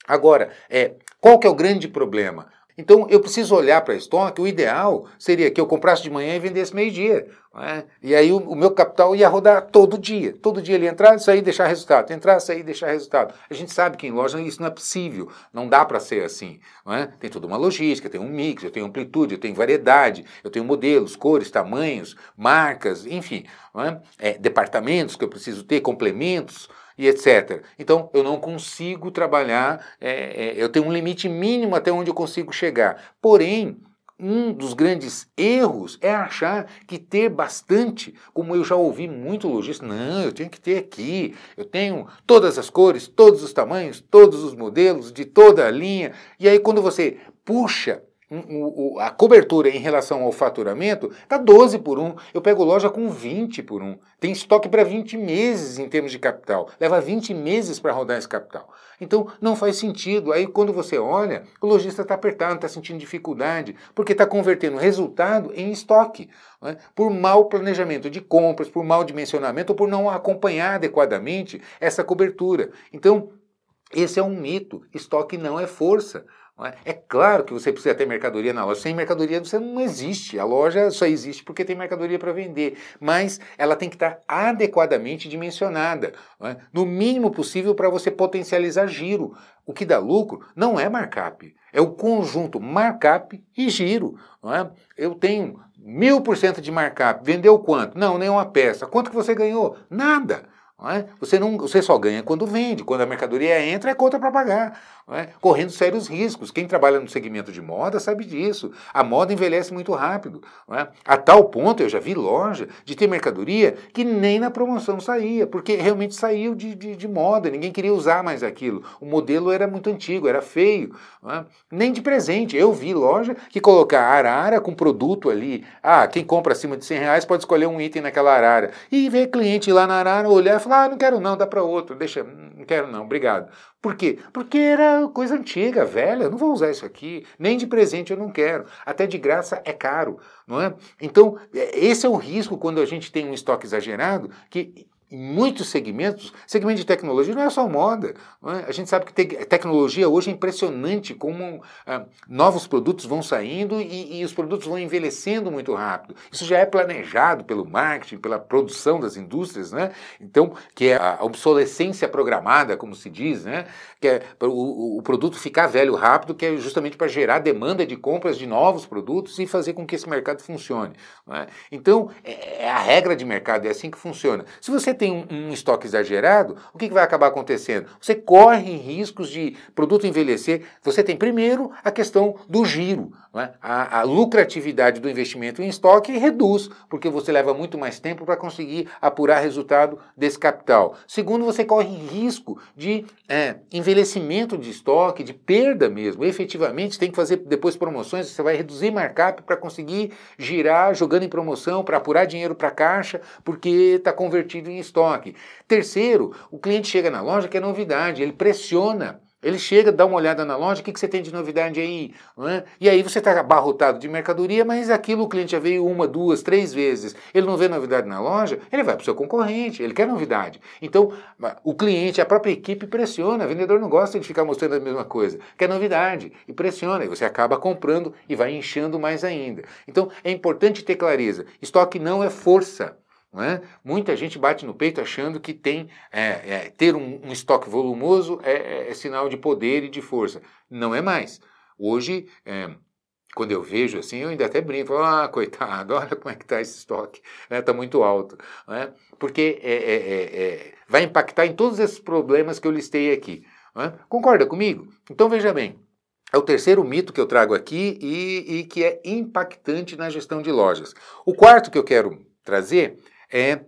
Agora, 0.08 0.50
é, 0.70 0.96
qual 1.20 1.38
que 1.38 1.46
é 1.46 1.50
o 1.50 1.54
grande 1.54 1.86
problema? 1.86 2.48
Então 2.76 3.06
eu 3.10 3.20
preciso 3.20 3.54
olhar 3.54 3.80
para 3.82 3.94
estoque. 3.94 4.40
O 4.40 4.46
ideal 4.46 5.06
seria 5.18 5.50
que 5.50 5.60
eu 5.60 5.66
comprasse 5.66 6.02
de 6.02 6.10
manhã 6.10 6.34
e 6.34 6.38
vendesse 6.38 6.74
meio-dia. 6.74 7.28
É? 7.54 7.84
E 8.02 8.14
aí 8.14 8.32
o, 8.32 8.38
o, 8.38 8.56
meu 8.56 8.70
capital 8.70 9.14
ia 9.14 9.28
rodar 9.28 9.66
todo 9.66 9.98
dia. 9.98 10.34
Todo 10.40 10.62
dia 10.62 10.74
ele 10.74 10.86
entrar, 10.86 11.18
sair, 11.18 11.42
deixar 11.42 11.66
resultado. 11.66 12.10
Entrar, 12.10 12.40
sair, 12.40 12.62
deixar 12.62 12.86
resultado. 12.86 13.34
A 13.50 13.52
gente 13.52 13.70
sabe 13.70 13.98
que 13.98 14.06
em 14.06 14.10
loja 14.10 14.40
isso 14.40 14.60
não 14.60 14.68
é 14.68 14.70
possível. 14.70 15.28
Não 15.52 15.68
dá 15.68 15.84
para 15.84 16.00
ser 16.00 16.24
assim. 16.24 16.60
É? 16.88 17.06
Tem 17.20 17.28
toda 17.28 17.46
uma 17.46 17.58
logística, 17.58 18.08
tem 18.08 18.20
um 18.20 18.28
mix, 18.28 18.64
eu 18.64 18.70
tenho 18.70 18.86
amplitude, 18.86 19.34
eu 19.34 19.40
tenho 19.40 19.54
variedade, 19.54 20.24
eu 20.42 20.50
tenho 20.50 20.64
modelos, 20.64 21.14
cores, 21.14 21.50
tamanhos, 21.50 22.16
marcas, 22.34 23.04
enfim. 23.04 23.44
É? 24.18 24.30
é 24.30 24.38
departamentos 24.38 25.14
que 25.14 25.24
eu 25.24 25.28
preciso 25.28 25.62
ter, 25.62 25.80
complementos 25.80 26.70
e 26.96 27.08
etc. 27.08 27.62
Então, 27.78 28.10
eu 28.12 28.22
não 28.22 28.38
consigo 28.38 29.10
trabalhar, 29.10 29.84
é, 30.00 30.10
é, 30.10 30.54
eu 30.56 30.68
tenho 30.68 30.86
um 30.86 30.92
limite 30.92 31.28
mínimo 31.28 31.74
até 31.74 31.92
onde 31.92 32.10
eu 32.10 32.14
consigo 32.14 32.52
chegar. 32.52 33.14
Porém, 33.20 33.78
um 34.22 34.52
dos 34.52 34.72
grandes 34.72 35.26
erros 35.36 35.98
é 36.00 36.14
achar 36.14 36.70
que 36.86 36.96
ter 36.96 37.28
bastante, 37.28 38.14
como 38.32 38.54
eu 38.54 38.62
já 38.62 38.76
ouvi 38.76 39.08
muito 39.08 39.48
lojista, 39.48 39.84
não, 39.84 40.22
eu 40.22 40.32
tenho 40.32 40.48
que 40.48 40.60
ter 40.60 40.78
aqui, 40.78 41.34
eu 41.56 41.64
tenho 41.64 42.06
todas 42.24 42.56
as 42.56 42.70
cores, 42.70 43.08
todos 43.08 43.42
os 43.42 43.52
tamanhos, 43.52 44.00
todos 44.00 44.44
os 44.44 44.54
modelos, 44.54 45.12
de 45.12 45.24
toda 45.24 45.66
a 45.66 45.70
linha. 45.70 46.12
E 46.38 46.48
aí, 46.48 46.60
quando 46.60 46.80
você 46.80 47.18
puxa 47.44 48.02
a 48.98 49.10
cobertura 49.10 49.68
em 49.68 49.78
relação 49.78 50.22
ao 50.22 50.32
faturamento 50.32 51.10
está 51.22 51.36
12 51.36 51.78
por 51.78 51.98
1. 51.98 52.14
Eu 52.32 52.40
pego 52.40 52.64
loja 52.64 52.88
com 52.88 53.10
20 53.10 53.62
por 53.62 53.82
1. 53.82 53.98
Tem 54.18 54.32
estoque 54.32 54.68
para 54.68 54.84
20 54.84 55.16
meses 55.16 55.78
em 55.78 55.88
termos 55.88 56.10
de 56.10 56.18
capital. 56.18 56.68
Leva 56.80 57.00
20 57.00 57.34
meses 57.34 57.78
para 57.78 57.92
rodar 57.92 58.16
esse 58.16 58.28
capital. 58.28 58.72
Então 59.00 59.26
não 59.40 59.54
faz 59.54 59.76
sentido. 59.76 60.32
Aí 60.32 60.46
quando 60.46 60.72
você 60.72 60.98
olha, 60.98 61.42
o 61.60 61.66
lojista 61.66 62.02
está 62.02 62.14
apertado, 62.14 62.54
está 62.54 62.68
sentindo 62.68 62.98
dificuldade, 62.98 63.76
porque 63.94 64.12
está 64.12 64.26
convertendo 64.26 64.76
resultado 64.76 65.52
em 65.54 65.70
estoque. 65.70 66.30
Né? 66.60 66.76
Por 66.94 67.10
mau 67.10 67.46
planejamento 67.46 68.08
de 68.08 68.20
compras, 68.20 68.68
por 68.68 68.84
mau 68.84 69.04
dimensionamento 69.04 69.72
ou 69.72 69.76
por 69.76 69.88
não 69.88 70.08
acompanhar 70.08 70.76
adequadamente 70.76 71.60
essa 71.80 72.02
cobertura. 72.02 72.70
Então, 72.92 73.30
esse 73.94 74.18
é 74.18 74.22
um 74.22 74.34
mito. 74.34 74.82
Estoque 74.94 75.36
não 75.36 75.60
é 75.60 75.66
força. 75.66 76.24
É? 76.60 76.90
é? 76.90 76.92
claro 76.92 77.44
que 77.44 77.52
você 77.52 77.72
precisa 77.72 77.94
ter 77.94 78.06
mercadoria 78.06 78.52
na 78.52 78.64
loja. 78.64 78.80
Sem 78.80 78.94
mercadoria 78.94 79.42
você 79.42 79.58
não 79.58 79.80
existe. 79.80 80.38
A 80.38 80.44
loja 80.44 80.90
só 80.90 81.06
existe 81.06 81.42
porque 81.42 81.64
tem 81.64 81.74
mercadoria 81.74 82.18
para 82.18 82.32
vender. 82.32 82.78
Mas 83.00 83.40
ela 83.56 83.74
tem 83.74 83.88
que 83.88 83.96
estar 83.96 84.20
adequadamente 84.28 85.28
dimensionada. 85.28 86.12
É? 86.42 86.56
No 86.72 86.84
mínimo 86.84 87.30
possível 87.30 87.74
para 87.74 87.88
você 87.88 88.10
potencializar 88.10 88.86
giro. 88.86 89.34
O 89.64 89.72
que 89.72 89.84
dá 89.84 89.98
lucro 89.98 90.44
não 90.54 90.78
é 90.78 90.88
markup. 90.88 91.54
É 91.72 91.80
o 91.80 91.92
conjunto 91.92 92.60
markup 92.60 93.42
e 93.56 93.68
giro. 93.70 94.18
É? 94.44 94.70
Eu 94.96 95.14
tenho 95.14 95.58
mil 95.78 96.20
por 96.20 96.36
cento 96.36 96.60
de 96.60 96.70
markup. 96.70 97.24
Vendeu 97.24 97.58
quanto? 97.58 97.98
Não, 97.98 98.18
nenhuma 98.18 98.46
peça. 98.46 98.86
Quanto 98.86 99.10
que 99.10 99.16
você 99.16 99.34
ganhou? 99.34 99.76
Nada. 99.88 100.44
Não 100.82 100.90
é? 100.90 101.06
você, 101.20 101.38
não, 101.38 101.56
você 101.56 101.80
só 101.80 101.96
ganha 101.96 102.24
quando 102.24 102.44
vende, 102.44 102.82
quando 102.82 103.02
a 103.02 103.06
mercadoria 103.06 103.64
entra 103.64 103.92
é 103.92 103.94
conta 103.94 104.18
para 104.18 104.32
pagar, 104.32 104.80
é? 105.12 105.28
correndo 105.40 105.70
sérios 105.70 106.08
riscos. 106.08 106.50
Quem 106.50 106.66
trabalha 106.66 106.98
no 106.98 107.08
segmento 107.08 107.52
de 107.52 107.62
moda 107.62 108.00
sabe 108.00 108.24
disso. 108.24 108.72
A 108.92 109.04
moda 109.04 109.32
envelhece 109.32 109.72
muito 109.72 109.92
rápido. 109.92 110.42
É? 110.72 110.88
A 111.04 111.16
tal 111.16 111.44
ponto, 111.44 111.84
eu 111.84 111.88
já 111.88 112.00
vi 112.00 112.14
loja 112.14 112.68
de 112.84 112.96
ter 112.96 113.06
mercadoria 113.06 113.76
que 113.92 114.02
nem 114.02 114.40
na 114.40 114.50
promoção 114.50 114.98
saía, 114.98 115.46
porque 115.46 115.76
realmente 115.76 116.16
saiu 116.16 116.52
de, 116.54 116.74
de, 116.74 116.96
de 116.96 117.08
moda, 117.08 117.48
ninguém 117.48 117.70
queria 117.70 117.94
usar 117.94 118.24
mais 118.24 118.42
aquilo. 118.42 118.82
O 119.00 119.06
modelo 119.06 119.52
era 119.52 119.68
muito 119.68 119.88
antigo, 119.88 120.26
era 120.26 120.42
feio. 120.42 120.96
É? 121.28 121.44
Nem 121.70 121.92
de 121.92 122.02
presente. 122.02 122.56
Eu 122.56 122.72
vi 122.72 122.92
loja 122.92 123.36
que 123.50 123.60
colocar 123.60 124.02
arara 124.02 124.60
com 124.60 124.74
produto 124.74 125.30
ali. 125.30 125.64
Ah, 125.80 126.08
quem 126.08 126.24
compra 126.24 126.52
acima 126.52 126.76
de 126.76 126.84
100 126.84 126.98
reais 126.98 127.24
pode 127.24 127.42
escolher 127.42 127.66
um 127.66 127.80
item 127.80 128.02
naquela 128.02 128.34
arara. 128.34 128.72
E 128.90 129.08
ver 129.08 129.28
cliente 129.28 129.70
lá 129.70 129.86
na 129.86 129.94
arara 129.94 130.28
olhar 130.28 130.56
e 130.56 130.60
falar, 130.60 130.71
ah, 130.72 130.88
não 130.88 130.96
quero 130.96 131.20
não, 131.20 131.36
dá 131.36 131.46
para 131.46 131.62
outro, 131.62 131.94
deixa, 131.94 132.22
não 132.24 132.64
quero 132.64 132.88
não, 132.88 133.04
obrigado. 133.04 133.50
Por 133.80 133.94
quê? 133.96 134.18
Porque 134.32 134.58
era 134.58 135.08
coisa 135.08 135.34
antiga, 135.34 135.84
velha, 135.84 136.24
eu 136.24 136.30
não 136.30 136.38
vou 136.38 136.52
usar 136.52 136.70
isso 136.70 136.86
aqui, 136.86 137.26
nem 137.38 137.56
de 137.56 137.66
presente 137.66 138.12
eu 138.12 138.18
não 138.18 138.30
quero, 138.30 138.66
até 138.86 139.06
de 139.06 139.18
graça 139.18 139.60
é 139.64 139.72
caro, 139.72 140.18
não 140.46 140.60
é? 140.60 140.74
Então, 141.00 141.38
é, 141.54 141.78
esse 141.78 142.06
é 142.06 142.08
o 142.08 142.16
risco 142.16 142.56
quando 142.56 142.80
a 142.80 142.86
gente 142.86 143.10
tem 143.10 143.28
um 143.28 143.34
estoque 143.34 143.66
exagerado, 143.66 144.30
que 144.50 144.86
muitos 145.12 145.68
segmentos, 145.68 146.32
segmento 146.46 146.78
de 146.78 146.86
tecnologia 146.86 147.34
não 147.34 147.42
é 147.42 147.50
só 147.50 147.68
moda. 147.68 148.14
É? 148.46 148.68
A 148.68 148.72
gente 148.72 148.88
sabe 148.88 149.04
que 149.06 149.12
te 149.12 149.44
tecnologia 149.44 150.08
hoje 150.08 150.30
é 150.30 150.32
impressionante 150.32 151.14
como 151.14 151.62
ah, 151.86 152.04
novos 152.28 152.66
produtos 152.66 153.04
vão 153.04 153.22
saindo 153.22 153.80
e, 153.80 154.20
e, 154.20 154.24
os 154.24 154.32
produtos 154.32 154.66
vão 154.66 154.78
envelhecendo 154.78 155.50
muito 155.50 155.74
rápido. 155.74 156.16
Isso 156.30 156.44
já 156.44 156.58
é 156.58 156.66
planejado 156.66 157.44
pelo 157.44 157.64
marketing, 157.64 158.18
pela 158.18 158.38
produção 158.38 158.98
das 158.98 159.16
indústrias, 159.16 159.72
né? 159.72 159.92
Então, 160.20 160.54
que 160.74 160.88
é 160.88 160.96
a 160.96 161.18
obsolescência 161.20 162.08
programada, 162.08 162.76
como 162.76 162.94
se 162.94 163.10
diz, 163.10 163.44
né? 163.44 163.66
Que 164.00 164.08
é 164.08 164.22
o, 164.40 164.98
o 164.98 165.02
produto 165.02 165.38
ficar 165.38 165.66
velho 165.66 165.94
rápido, 165.94 166.34
que 166.34 166.46
é 166.46 166.56
justamente 166.56 166.96
para 166.96 167.08
gerar 167.08 167.38
demanda 167.38 167.86
de 167.86 167.96
compras 167.96 168.38
de 168.38 168.46
novos 168.46 168.86
produtos 168.86 169.38
e 169.38 169.46
fazer 169.46 169.74
com 169.74 169.86
que 169.86 169.94
esse 169.94 170.08
mercado 170.08 170.42
funcione. 170.42 170.94
É? 171.30 171.46
Então, 171.70 172.10
é, 172.24 172.64
é 172.64 172.70
a 172.70 172.78
regra 172.78 173.14
de 173.14 173.24
mercado, 173.24 173.66
é 173.66 173.70
assim 173.70 173.90
que 173.90 173.98
funciona. 173.98 174.44
Se 174.60 174.70
você 174.70 174.94
tem 175.02 175.10
um, 175.10 175.48
um 175.48 175.52
estoque 175.52 175.84
exagerado, 175.84 176.56
o 176.72 176.78
que, 176.78 176.86
que 176.86 176.94
vai 176.94 177.02
acabar 177.02 177.26
acontecendo? 177.26 177.86
Você 178.00 178.14
corre 178.14 178.76
riscos 178.76 179.28
de 179.30 179.56
produto 179.74 180.06
envelhecer. 180.06 180.62
Você 180.80 181.02
tem 181.02 181.16
primeiro 181.16 181.72
a 181.82 181.90
questão 181.90 182.36
do 182.48 182.64
giro. 182.64 183.12
É? 183.34 183.48
A, 183.62 184.00
a, 184.00 184.02
lucratividade 184.02 185.00
do 185.00 185.08
investimento 185.08 185.62
em 185.62 185.68
estoque 185.68 186.12
reduz, 186.12 186.68
porque 186.90 187.08
você 187.08 187.32
leva 187.32 187.54
muito 187.54 187.78
mais 187.78 187.98
tempo 187.98 188.26
para 188.26 188.36
conseguir 188.36 188.90
apurar 189.00 189.40
resultado 189.40 189.98
desse 190.14 190.38
capital. 190.38 190.96
Segundo, 191.08 191.42
você 191.42 191.64
corre 191.64 191.88
risco 191.88 192.60
de 192.76 193.06
é, 193.26 193.56
envelhecimento 193.72 194.58
de 194.58 194.68
estoque, 194.68 195.24
de 195.24 195.32
perda 195.32 195.88
mesmo. 195.88 196.26
Efetivamente, 196.26 196.98
tem 196.98 197.10
que 197.10 197.16
fazer 197.16 197.36
depois 197.36 197.74
promoções, 197.74 198.26
você 198.26 198.42
vai 198.42 198.54
reduzir 198.54 198.90
markup 198.90 199.42
para 199.44 199.56
conseguir 199.56 200.12
girar 200.36 200.94
jogando 200.94 201.22
em 201.22 201.28
promoção, 201.28 201.82
para 201.82 201.96
apurar 201.96 202.26
dinheiro 202.26 202.54
para 202.54 202.70
caixa, 202.70 203.22
porque 203.42 203.94
está 203.96 204.12
convertido 204.12 204.68
em 204.68 204.78
estoque. 204.78 205.34
Terceiro, 205.66 206.34
o 206.50 206.58
cliente 206.58 206.88
chega 206.88 207.10
na 207.10 207.22
loja 207.22 207.48
que 207.48 207.56
é 207.56 207.60
novidade, 207.60 208.22
ele 208.22 208.32
pressiona 208.32 209.22
Ele 209.42 209.58
chega, 209.58 209.90
dá 209.90 210.06
uma 210.06 210.16
olhada 210.16 210.44
na 210.44 210.56
loja, 210.56 210.80
o 210.80 210.84
que, 210.84 210.92
que 210.92 211.00
você 211.00 211.08
tem 211.08 211.20
de 211.20 211.32
novidade 211.32 211.80
aí? 211.80 212.14
É? 212.48 212.62
E 212.80 212.88
aí 212.88 213.02
você 213.02 213.18
está 213.18 213.38
abarrotado 213.38 213.98
de 213.98 214.08
mercadoria, 214.08 214.64
mas 214.64 214.88
aquilo 214.88 215.24
o 215.24 215.28
cliente 215.28 215.52
já 215.52 215.58
veio 215.58 215.84
uma, 215.84 216.06
duas, 216.06 216.42
três 216.42 216.72
vezes. 216.72 217.14
Ele 217.34 217.46
não 217.46 217.56
vê 217.56 217.68
novidade 217.68 218.06
na 218.06 218.20
loja, 218.20 218.58
ele 218.70 218.82
vai 218.82 218.94
para 218.94 219.02
o 219.02 219.04
seu 219.04 219.14
concorrente, 219.14 219.82
ele 219.82 219.94
quer 219.94 220.06
novidade. 220.06 220.60
Então, 220.80 221.12
o 221.64 221.74
cliente, 221.74 222.20
a 222.20 222.26
própria 222.26 222.52
equipe 222.52 222.86
pressiona, 222.86 223.44
o 223.44 223.48
vendedor 223.48 223.80
não 223.80 223.88
gosta 223.88 224.18
de 224.20 224.26
ficar 224.26 224.44
mostrando 224.44 224.76
a 224.76 224.80
mesma 224.80 225.04
coisa, 225.04 225.38
quer 225.58 225.68
novidade, 225.68 226.32
e 226.46 226.52
pressiona, 226.52 227.04
e 227.04 227.08
você 227.08 227.24
acaba 227.24 227.56
comprando 227.56 228.14
e 228.28 228.36
vai 228.36 228.54
inchando 228.54 228.98
mais 229.00 229.24
ainda. 229.24 229.62
Então, 229.88 230.08
é 230.22 230.30
importante 230.30 230.84
ter 230.84 230.96
clareza, 230.96 231.46
estoque 231.60 231.98
não 231.98 232.22
é 232.22 232.30
força. 232.30 232.96
É? 233.34 233.62
Muita 233.82 234.14
gente 234.14 234.38
bate 234.38 234.66
no 234.66 234.74
peito 234.74 235.00
achando 235.00 235.40
que 235.40 235.54
tem 235.54 235.88
é, 236.12 236.20
é, 236.20 236.58
ter 236.76 236.94
um, 236.94 237.18
um, 237.24 237.32
estoque 237.32 237.66
volumoso 237.66 238.38
é, 238.42 238.52
é, 238.52 238.90
é, 238.90 238.94
sinal 238.94 239.26
de 239.30 239.38
poder 239.38 239.84
e 239.84 239.88
de 239.88 240.02
força. 240.02 240.42
Não 240.70 240.94
é 240.94 241.00
mais. 241.00 241.40
Hoje, 241.78 242.28
é, 242.44 242.68
quando 243.34 243.52
eu 243.52 243.62
vejo 243.62 243.98
assim, 243.98 244.18
eu 244.18 244.28
ainda 244.28 244.44
até 244.44 244.60
brinco, 244.60 244.94
ah, 244.98 245.26
coitado, 245.28 245.94
olha 245.96 246.14
como 246.14 246.28
é 246.28 246.34
que 246.34 246.44
está 246.44 246.60
esse 246.60 246.76
estoque, 246.76 247.22
está 247.50 247.72
né? 247.72 247.76
muito 247.76 248.02
alto. 248.02 248.36
Porque 249.18 249.62
vai 250.86 251.04
impactar 251.04 251.46
em 251.46 251.54
todos 251.54 251.78
esses 251.78 251.98
problemas 251.98 252.58
que 252.58 252.66
eu 252.66 252.72
listei 252.72 253.14
aqui. 253.14 253.46
Concorda 254.10 254.44
comigo? 254.44 254.88
Então 255.10 255.30
veja 255.30 255.54
bem, 255.54 255.78
é 256.30 256.36
o 256.36 256.42
terceiro 256.42 256.84
mito 256.84 257.14
que 257.14 257.20
eu 257.20 257.26
trago 257.26 257.54
aqui 257.54 257.98
e, 258.02 258.58
e 258.58 258.64
que 258.64 258.84
é 258.84 259.00
impactante 259.06 259.96
na 259.96 260.10
gestão 260.10 260.42
de 260.42 260.52
lojas. 260.52 260.94
O 261.24 261.32
quarto 261.32 261.70
que 261.70 261.78
eu 261.78 261.84
quero 261.84 262.26
trazer 262.44 262.98
é 263.32 263.64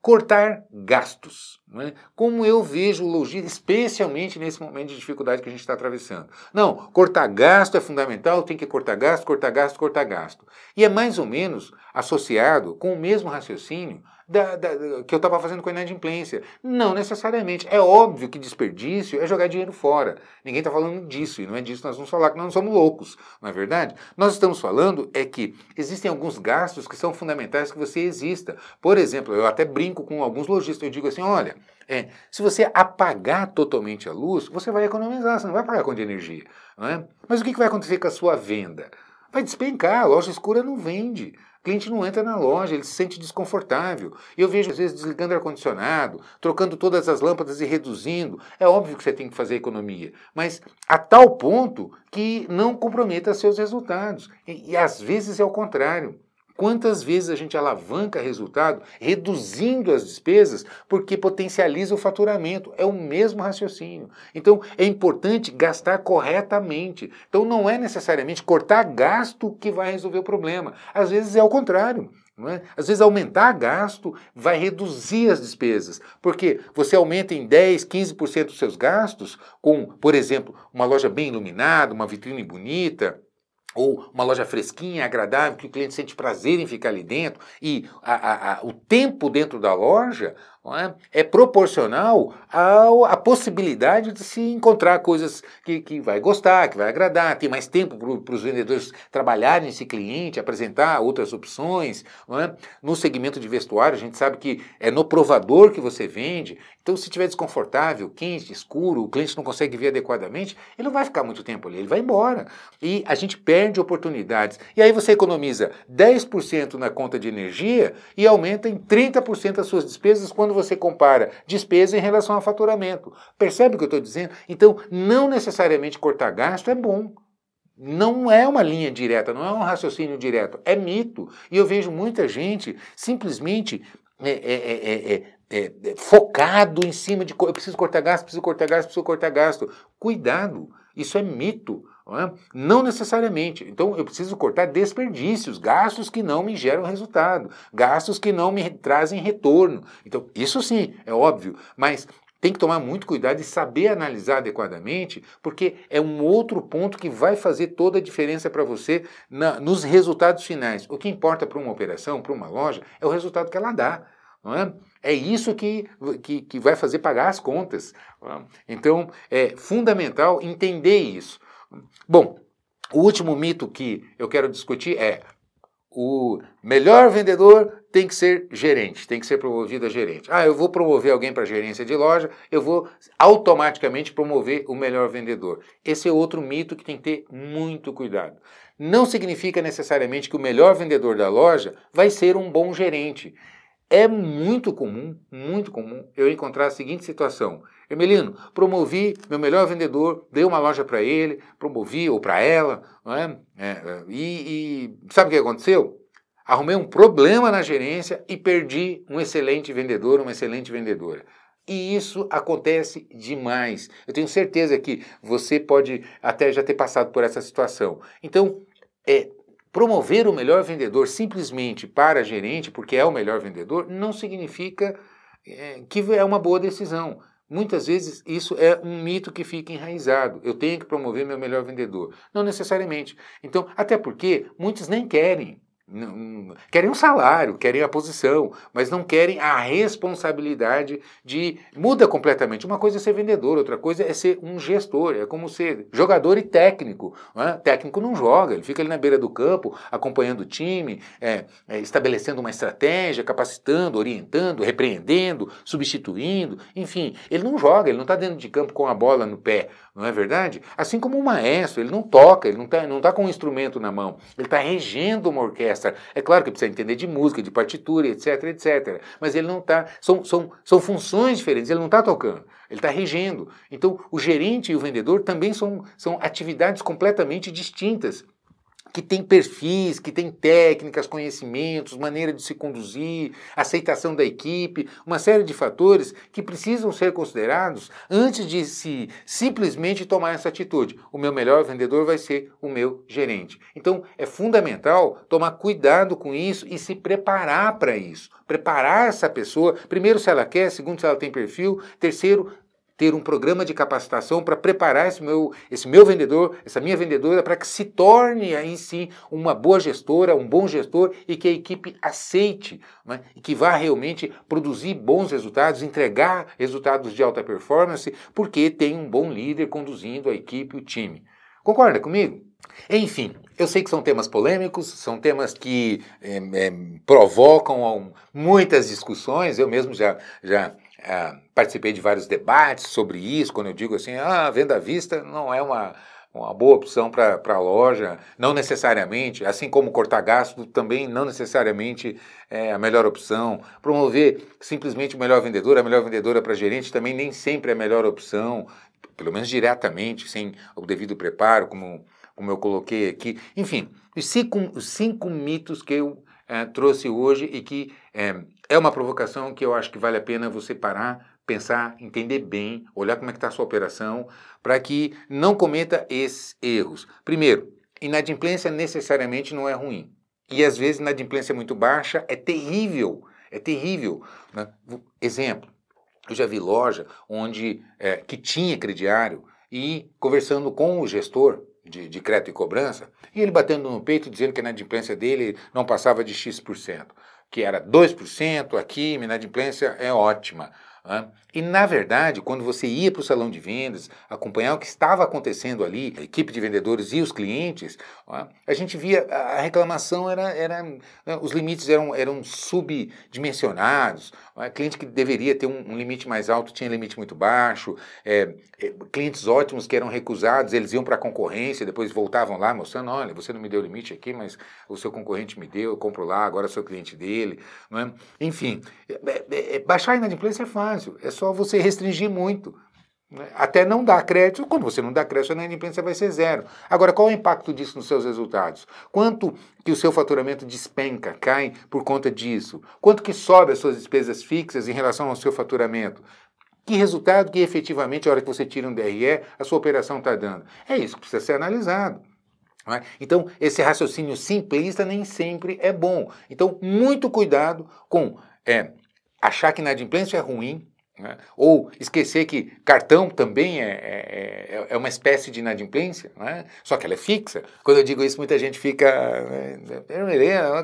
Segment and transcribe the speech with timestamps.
[0.00, 1.57] cortar gastos.
[1.76, 1.92] É?
[2.16, 6.28] Como eu vejo o logística, especialmente nesse momento de dificuldade que a gente está atravessando.
[6.52, 10.46] Não, cortar gasto é fundamental, tem que cortar gasto, cortar gasto, cortar gasto.
[10.74, 14.68] E é mais ou menos associado com o mesmo raciocínio da, da,
[15.04, 16.42] que eu estava fazendo com a inadimplência.
[16.62, 17.66] Não necessariamente.
[17.70, 20.16] É óbvio que desperdício é jogar dinheiro fora.
[20.44, 22.72] Ninguém está falando disso, e não é disso nós vamos falar, que nós não somos
[22.72, 23.94] loucos, não é verdade?
[24.16, 28.56] Nós estamos falando é que existem alguns gastos que são fundamentais que você exista.
[28.82, 31.56] Por exemplo, eu até brinco com alguns lojistas, eu digo assim, olha,
[31.88, 35.96] é, se você apagar totalmente a luz, você vai economizar, você não vai pagar conta
[35.96, 36.44] de energia.
[36.78, 37.02] É?
[37.26, 38.90] Mas o que vai acontecer com a sua venda?
[39.32, 41.34] Vai despencar, a loja escura não vende.
[41.60, 44.14] O cliente não entra na loja, ele se sente desconfortável.
[44.36, 48.40] Eu vejo, às vezes, desligando ar-condicionado, trocando todas as lâmpadas e reduzindo.
[48.60, 53.34] É óbvio que você tem que fazer economia, mas a tal ponto que não comprometa
[53.34, 54.30] seus resultados.
[54.46, 56.18] E, e às vezes é o contrário.
[56.58, 62.74] Quantas vezes a gente alavanca resultado reduzindo as despesas porque potencializa o faturamento?
[62.76, 64.10] É o mesmo raciocínio.
[64.34, 67.12] Então é importante gastar corretamente.
[67.28, 70.74] Então não é necessariamente cortar gasto que vai resolver o problema.
[70.92, 72.10] Às vezes é o contrário.
[72.48, 72.62] É?
[72.76, 78.58] Às vezes aumentar gasto vai reduzir as despesas, porque você aumenta em 10, 15% os
[78.58, 83.20] seus gastos com, por exemplo, uma loja bem iluminada, uma vitrine bonita,
[83.78, 87.88] ou uma loja fresquinha, agradável, que o cliente sente prazer em ficar ali dentro, e
[88.02, 90.34] a, a, a, o tempo dentro da loja
[90.66, 91.20] é?
[91.20, 91.22] é?
[91.22, 97.48] proporcional à possibilidade de se encontrar coisas que, que vai gostar, que vai agradar, ter
[97.48, 102.04] mais tempo para os vendedores trabalharem esse cliente, apresentar outras opções.
[102.30, 102.54] É?
[102.82, 106.96] No segmento de vestuário, a gente sabe que é no provador que você vende, então
[106.96, 111.22] se estiver desconfortável, quente, escuro, o cliente não consegue ver adequadamente, ele não vai ficar
[111.22, 112.46] muito tempo ali, ele vai embora.
[112.80, 114.58] E a gente perde oportunidades.
[114.76, 119.84] E aí você economiza 10% na conta de energia e aumenta em 30% as suas
[119.84, 123.12] despesas quando você compara despesa em relação ao faturamento.
[123.38, 124.34] Percebe o que eu estou dizendo?
[124.48, 127.12] Então, não necessariamente cortar gasto é bom.
[127.76, 131.28] Não é uma linha direta, não é um raciocínio direto, é mito.
[131.50, 133.82] E eu vejo muita gente simplesmente
[134.20, 139.04] é, é, é, focado em cima de eu preciso cortar gasto, preciso cortar gasto, preciso
[139.04, 139.70] cortar gasto.
[139.98, 141.84] Cuidado, isso é mito.
[142.08, 142.32] Não, é?
[142.54, 143.64] não, necessariamente.
[143.68, 148.70] Então, eu preciso cortar desperdícios, gastos que não me geram resultado, gastos que não me
[148.70, 149.84] trazem retorno.
[150.06, 152.08] Então, isso sim, é óbvio, mas
[152.40, 157.10] tem que tomar muito cuidado e saber analisar adequadamente, porque é um outro ponto que
[157.10, 160.86] vai fazer toda a diferença para você na, nos resultados finais.
[160.88, 164.06] O que importa para uma operação, para uma loja, é o resultado que ela dá.
[164.42, 164.72] Não é?
[165.02, 165.90] é isso que,
[166.22, 167.92] que, que vai fazer pagar as contas.
[168.22, 168.40] É?
[168.68, 171.40] Então, é fundamental entender isso.
[172.08, 172.38] Bom,
[172.92, 175.20] o último mito que eu quero discutir é
[175.90, 180.30] o melhor vendedor tem que ser gerente, tem que ser promovido a gerente.
[180.30, 185.08] Ah, eu vou promover alguém para gerência de loja, eu vou automaticamente promover o melhor
[185.08, 185.60] vendedor.
[185.84, 188.36] Esse é outro mito que tem que ter muito cuidado.
[188.78, 193.34] Não significa necessariamente que o melhor vendedor da loja vai ser um bom gerente.
[193.90, 197.62] É muito comum, muito comum, eu encontrar a seguinte situação.
[197.90, 203.14] Emelino, promovi meu melhor vendedor, dei uma loja para ele, promovi ou para ela, não
[203.14, 203.38] é?
[203.56, 205.96] é, é e, e sabe o que aconteceu?
[206.44, 211.24] Arrumei um problema na gerência e perdi um excelente vendedor, uma excelente vendedora.
[211.68, 213.90] E isso acontece demais.
[214.06, 218.00] Eu tenho certeza que você pode até já ter passado por essa situação.
[218.22, 218.62] Então,
[219.06, 219.28] é,
[219.70, 224.98] promover o melhor vendedor simplesmente para gerente, porque é o melhor vendedor, não significa
[225.46, 227.20] é, que é uma boa decisão.
[227.50, 230.40] Muitas vezes isso é um mito que fica enraizado.
[230.44, 232.14] Eu tenho que promover meu melhor vendedor.
[232.32, 233.16] Não necessariamente.
[233.42, 235.60] Então, até porque muitos nem querem.
[236.70, 241.58] Querem um salário, querem a posição, mas não querem a responsabilidade de.
[241.74, 242.66] Muda completamente.
[242.66, 246.36] Uma coisa é ser vendedor, outra coisa é ser um gestor, é como ser jogador
[246.36, 247.14] e técnico.
[247.34, 247.52] Não é?
[247.54, 251.78] Técnico não joga, ele fica ali na beira do campo, acompanhando o time, é, é,
[251.78, 258.36] estabelecendo uma estratégia, capacitando, orientando, repreendendo, substituindo, enfim, ele não joga, ele não está dentro
[258.36, 260.60] de campo com a bola no pé, não é verdade?
[260.76, 263.80] Assim como o maestro, ele não toca, ele não está não tá com um instrumento
[263.80, 265.94] na mão, ele está regendo uma orquestra orquestra.
[266.14, 269.00] É claro que precisa entender de música, de partitura, etc, etc.
[269.20, 269.86] Mas ele não está.
[270.00, 273.48] São, são, são funções diferentes, ele não está tocando, ele está regendo.
[273.70, 278.24] Então, o gerente e o vendedor também são, são atividades completamente distintas
[278.92, 285.18] que tem perfis, que tem técnicas, conhecimentos, maneira de se conduzir, aceitação da equipe, uma
[285.18, 290.98] série de fatores que precisam ser considerados antes de se simplesmente tomar essa atitude.
[291.12, 293.58] O meu melhor vendedor vai ser o meu gerente.
[293.74, 298.30] Então, é fundamental tomar cuidado com isso e se preparar para isso.
[298.46, 302.52] Preparar essa pessoa, primeiro se ela quer, segundo se ela tem perfil, terceiro
[302.98, 307.44] ter um programa de capacitação para preparar esse meu, esse meu vendedor, essa minha vendedora,
[307.44, 311.52] para que se torne aí sim uma boa gestora, um bom gestor e que a
[311.52, 318.12] equipe aceite né, e que vá realmente produzir bons resultados, entregar resultados de alta performance,
[318.34, 321.22] porque tem um bom líder conduzindo a equipe o time.
[321.62, 322.48] Concorda comigo?
[322.90, 326.72] Enfim, eu sei que são temas polêmicos, são temas que é, é,
[327.06, 329.58] provocam muitas discussões.
[329.58, 334.14] Eu mesmo já, já é, participei de vários debates sobre isso, quando eu digo assim,
[334.16, 335.94] ah, venda à vista não é uma,
[336.34, 342.18] uma boa opção para a loja, não necessariamente, assim como cortar gasto também não necessariamente
[342.50, 343.60] é a melhor opção.
[343.80, 347.78] Promover simplesmente o melhor vendedor, a melhor vendedora para gerente também nem sempre é a
[347.78, 348.66] melhor opção,
[349.16, 353.38] pelo menos diretamente, sem o devido preparo, como, como eu coloquei aqui.
[353.56, 358.76] Enfim, os cinco, os cinco mitos que eu é, trouxe hoje e que é, é
[358.76, 363.16] uma provocação que eu acho que vale a pena você parar, pensar, entender bem, olhar
[363.16, 364.28] como é que está a sua operação,
[364.62, 367.08] para que não cometa esses erros.
[367.24, 370.12] Primeiro, inadimplência necessariamente não é ruim.
[370.50, 374.22] E às vezes inadimplência muito baixa é terrível, é terrível.
[374.52, 374.68] Né?
[375.20, 375.70] Exemplo,
[376.28, 382.08] eu já vi loja onde é, que tinha crediário e conversando com o gestor, de,
[382.08, 385.84] de crédito e cobrança, e ele batendo no peito dizendo que a inadimplência dele não
[385.84, 387.06] passava de X%,
[387.50, 390.70] que era 2%, aqui, a inadimplência é ótima.
[391.08, 391.26] Né?
[391.54, 395.24] E, na verdade, quando você ia para o salão de vendas, acompanhar o que estava
[395.24, 397.96] acontecendo ali, a equipe de vendedores e os clientes,
[398.28, 398.46] né?
[398.66, 401.38] a gente via a reclamação era, era né?
[401.40, 404.32] os limites eram, eram subdimensionados,
[404.74, 408.92] cliente que deveria ter um, um, limite mais alto tinha limite muito baixo, é, é,
[409.12, 413.32] clientes ótimos que eram recusados, eles iam para a concorrência, depois voltavam lá mostrando, olha,
[413.32, 416.44] você não me deu limite aqui, mas o seu concorrente me deu, eu compro lá,
[416.44, 417.60] agora sou cliente dele.
[417.90, 418.12] Né?
[418.40, 422.74] Enfim, é, é, é baixar a inadimplência é fácil, é só você restringir muito.
[423.30, 423.46] Né?
[423.54, 426.64] Até não dar crédito, quando você não dá crédito, a inadimplência vai ser zero.
[426.88, 428.86] Agora, qual é o impacto disso nos seus resultados?
[429.12, 432.80] Quanto que o seu faturamento despenca, cai por conta disso?
[433.00, 436.22] Quanto que sobe as suas despesas fixas em relação ao seu faturamento?
[436.86, 440.34] Que resultado que efetivamente, a hora que você tira um DRE, a sua operação está
[440.34, 440.64] dando?
[440.88, 442.22] É isso que precisa ser analisado.
[442.90, 443.02] É?
[443.20, 446.32] Então, esse raciocínio simplista nem sempre é bom.
[446.48, 448.92] Então, muito cuidado com é,
[449.40, 450.86] achar que inadimplência é ruim,
[451.18, 451.36] né?
[451.56, 456.64] Ou esquecer que cartão também é, é, é, é uma espécie de inadimplência, né?
[456.84, 457.62] só que ela é fixa.
[457.82, 459.06] Quando eu digo isso, muita gente fica.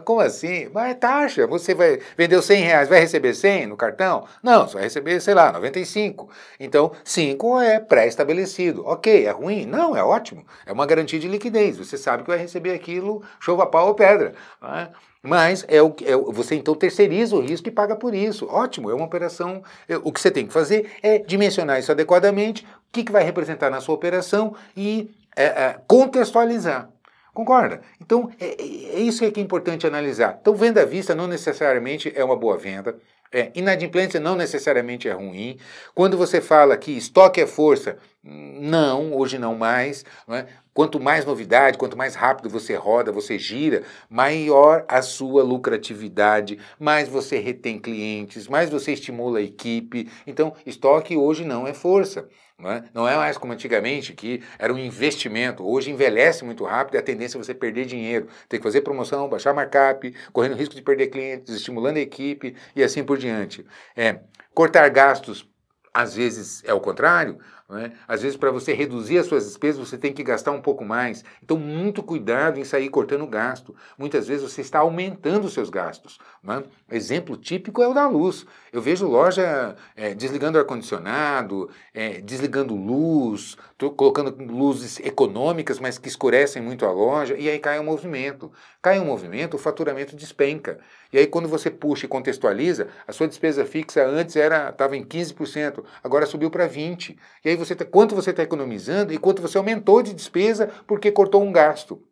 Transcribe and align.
Como 0.04 0.20
assim? 0.20 0.68
Mas 0.72 0.90
é 0.90 0.94
taxa. 0.94 1.46
Você 1.46 1.74
vai 1.74 2.00
vendeu 2.16 2.42
100 2.42 2.62
reais, 2.62 2.88
vai 2.88 3.00
receber 3.00 3.34
100 3.34 3.66
no 3.66 3.76
cartão? 3.76 4.26
Não, 4.42 4.66
você 4.66 4.74
vai 4.74 4.82
receber, 4.84 5.20
sei 5.20 5.34
lá, 5.34 5.52
95. 5.52 6.28
Então, 6.58 6.92
5 7.04 7.60
é 7.60 7.78
pré-estabelecido. 7.78 8.84
Ok, 8.86 9.26
é 9.26 9.30
ruim? 9.30 9.66
Não, 9.66 9.96
é 9.96 10.02
ótimo. 10.02 10.44
É 10.66 10.72
uma 10.72 10.86
garantia 10.86 11.18
de 11.18 11.28
liquidez. 11.28 11.78
Você 11.78 11.96
sabe 11.96 12.24
que 12.24 12.30
vai 12.30 12.38
receber 12.38 12.72
aquilo, 12.72 13.22
chova 13.38 13.66
pau 13.66 13.88
ou 13.88 13.94
pedra. 13.94 14.34
Né? 14.60 14.90
Mas 15.26 15.64
é 15.68 15.82
o, 15.82 15.94
é, 16.04 16.14
você 16.14 16.54
então 16.54 16.74
terceiriza 16.74 17.34
o 17.34 17.40
risco 17.40 17.66
e 17.66 17.72
paga 17.72 17.96
por 17.96 18.14
isso. 18.14 18.46
Ótimo, 18.46 18.90
é 18.90 18.94
uma 18.94 19.06
operação. 19.06 19.62
É, 19.88 19.96
o 19.96 20.12
que 20.12 20.20
você 20.20 20.30
tem 20.30 20.46
que 20.46 20.52
fazer 20.52 20.90
é 21.02 21.18
dimensionar 21.18 21.78
isso 21.78 21.90
adequadamente, 21.90 22.62
o 22.62 22.92
que, 22.92 23.02
que 23.02 23.10
vai 23.10 23.24
representar 23.24 23.70
na 23.70 23.80
sua 23.80 23.94
operação 23.94 24.54
e 24.76 25.10
é, 25.34 25.44
é, 25.44 25.80
contextualizar. 25.88 26.90
Concorda? 27.32 27.80
Então, 28.00 28.30
é, 28.38 28.48
é, 28.48 28.96
é 28.96 29.00
isso 29.00 29.28
que 29.32 29.40
é 29.40 29.42
importante 29.42 29.86
analisar. 29.86 30.38
Então, 30.40 30.54
venda 30.54 30.82
à 30.82 30.84
vista 30.84 31.14
não 31.14 31.26
necessariamente 31.26 32.12
é 32.14 32.22
uma 32.22 32.36
boa 32.36 32.58
venda. 32.58 32.94
É, 33.34 33.50
inadimplência 33.52 34.20
não 34.20 34.36
necessariamente 34.36 35.08
é 35.08 35.12
ruim. 35.12 35.58
Quando 35.92 36.16
você 36.16 36.40
fala 36.40 36.76
que 36.76 36.92
estoque 36.92 37.40
é 37.40 37.46
força, 37.48 37.98
não, 38.22 39.12
hoje 39.12 39.38
não 39.38 39.56
mais. 39.56 40.04
Não 40.28 40.36
é? 40.36 40.46
Quanto 40.72 41.00
mais 41.00 41.24
novidade, 41.24 41.76
quanto 41.76 41.96
mais 41.96 42.14
rápido 42.14 42.48
você 42.48 42.76
roda, 42.76 43.10
você 43.10 43.36
gira, 43.36 43.82
maior 44.08 44.84
a 44.86 45.02
sua 45.02 45.42
lucratividade, 45.42 46.60
mais 46.78 47.08
você 47.08 47.40
retém 47.40 47.76
clientes, 47.76 48.46
mais 48.46 48.70
você 48.70 48.92
estimula 48.92 49.40
a 49.40 49.42
equipe. 49.42 50.08
Então, 50.24 50.54
estoque 50.64 51.16
hoje 51.16 51.44
não 51.44 51.66
é 51.66 51.74
força. 51.74 52.28
Não 52.56 52.70
é? 52.70 52.84
não 52.94 53.08
é 53.08 53.16
mais 53.16 53.36
como 53.36 53.52
antigamente, 53.52 54.12
que 54.12 54.42
era 54.58 54.72
um 54.72 54.78
investimento. 54.78 55.66
Hoje 55.66 55.90
envelhece 55.90 56.44
muito 56.44 56.64
rápido 56.64 56.94
e 56.94 56.98
a 56.98 57.02
tendência 57.02 57.36
é 57.36 57.42
você 57.42 57.52
perder 57.52 57.84
dinheiro. 57.84 58.28
Tem 58.48 58.60
que 58.60 58.64
fazer 58.64 58.82
promoção, 58.82 59.28
baixar 59.28 59.52
markup, 59.52 60.14
correndo 60.32 60.54
risco 60.54 60.74
de 60.74 60.82
perder 60.82 61.08
clientes, 61.08 61.54
estimulando 61.54 61.96
a 61.96 62.00
equipe 62.00 62.54
e 62.76 62.82
assim 62.82 63.02
por 63.02 63.18
diante. 63.18 63.66
É, 63.96 64.20
cortar 64.54 64.88
gastos 64.88 65.48
às 65.92 66.14
vezes 66.14 66.62
é 66.64 66.74
o 66.74 66.80
contrário, 66.80 67.38
É? 67.70 67.92
Às 68.06 68.20
vezes, 68.20 68.36
para 68.36 68.50
você 68.50 68.74
reduzir 68.74 69.16
as 69.16 69.24
suas 69.24 69.46
despesas, 69.46 69.88
você 69.88 69.96
tem 69.96 70.12
que 70.12 70.22
gastar 70.22 70.50
um 70.52 70.60
pouco 70.60 70.84
mais. 70.84 71.24
Então, 71.42 71.56
muito 71.56 72.02
cuidado 72.02 72.60
em 72.60 72.64
sair 72.64 72.90
cortando 72.90 73.26
gasto. 73.26 73.74
Muitas 73.96 74.28
vezes 74.28 74.52
você 74.52 74.60
está 74.60 74.80
aumentando 74.80 75.46
os 75.46 75.54
seus 75.54 75.70
gastos. 75.70 76.18
É? 76.46 76.94
Exemplo 76.94 77.38
típico 77.38 77.82
é 77.82 77.88
o 77.88 77.94
da 77.94 78.06
luz. 78.06 78.44
Eu 78.70 78.82
vejo 78.82 79.06
loja 79.06 79.76
é, 79.96 80.14
desligando 80.14 80.58
ar-condicionado, 80.58 81.70
é, 81.94 82.20
desligando 82.20 82.74
luz, 82.74 83.56
colocando 83.96 84.36
luzes 84.44 85.00
econômicas, 85.00 85.78
mas 85.78 85.96
que 85.96 86.08
escurecem 86.08 86.60
muito 86.60 86.84
a 86.84 86.92
loja, 86.92 87.34
e 87.34 87.48
aí 87.48 87.58
cai 87.58 87.78
o 87.78 87.84
movimento. 87.84 88.52
Cai 88.82 88.98
o 88.98 89.04
movimento, 89.04 89.54
o 89.54 89.58
faturamento 89.58 90.14
despenca. 90.14 90.78
E 91.10 91.18
aí, 91.18 91.26
quando 91.26 91.48
você 91.48 91.70
puxa 91.70 92.06
e 92.06 92.08
contextualiza, 92.08 92.88
a 93.06 93.12
sua 93.12 93.28
despesa 93.28 93.64
fixa 93.64 94.04
antes 94.04 94.36
era 94.36 94.68
estava 94.68 94.96
em 94.96 95.04
15%, 95.04 95.82
agora 96.02 96.26
subiu 96.26 96.50
para 96.50 96.68
20%. 96.68 97.16
E 97.44 97.48
aí, 97.48 97.53
você 97.56 97.74
tá, 97.74 97.84
quanto 97.84 98.14
você 98.14 98.30
está 98.30 98.42
economizando 98.42 99.12
e 99.12 99.18
quanto 99.18 99.42
você 99.42 99.58
aumentou 99.58 100.02
de 100.02 100.14
despesa 100.14 100.70
porque 100.86 101.10
cortou 101.10 101.42
um 101.42 101.52
gasto. 101.52 102.02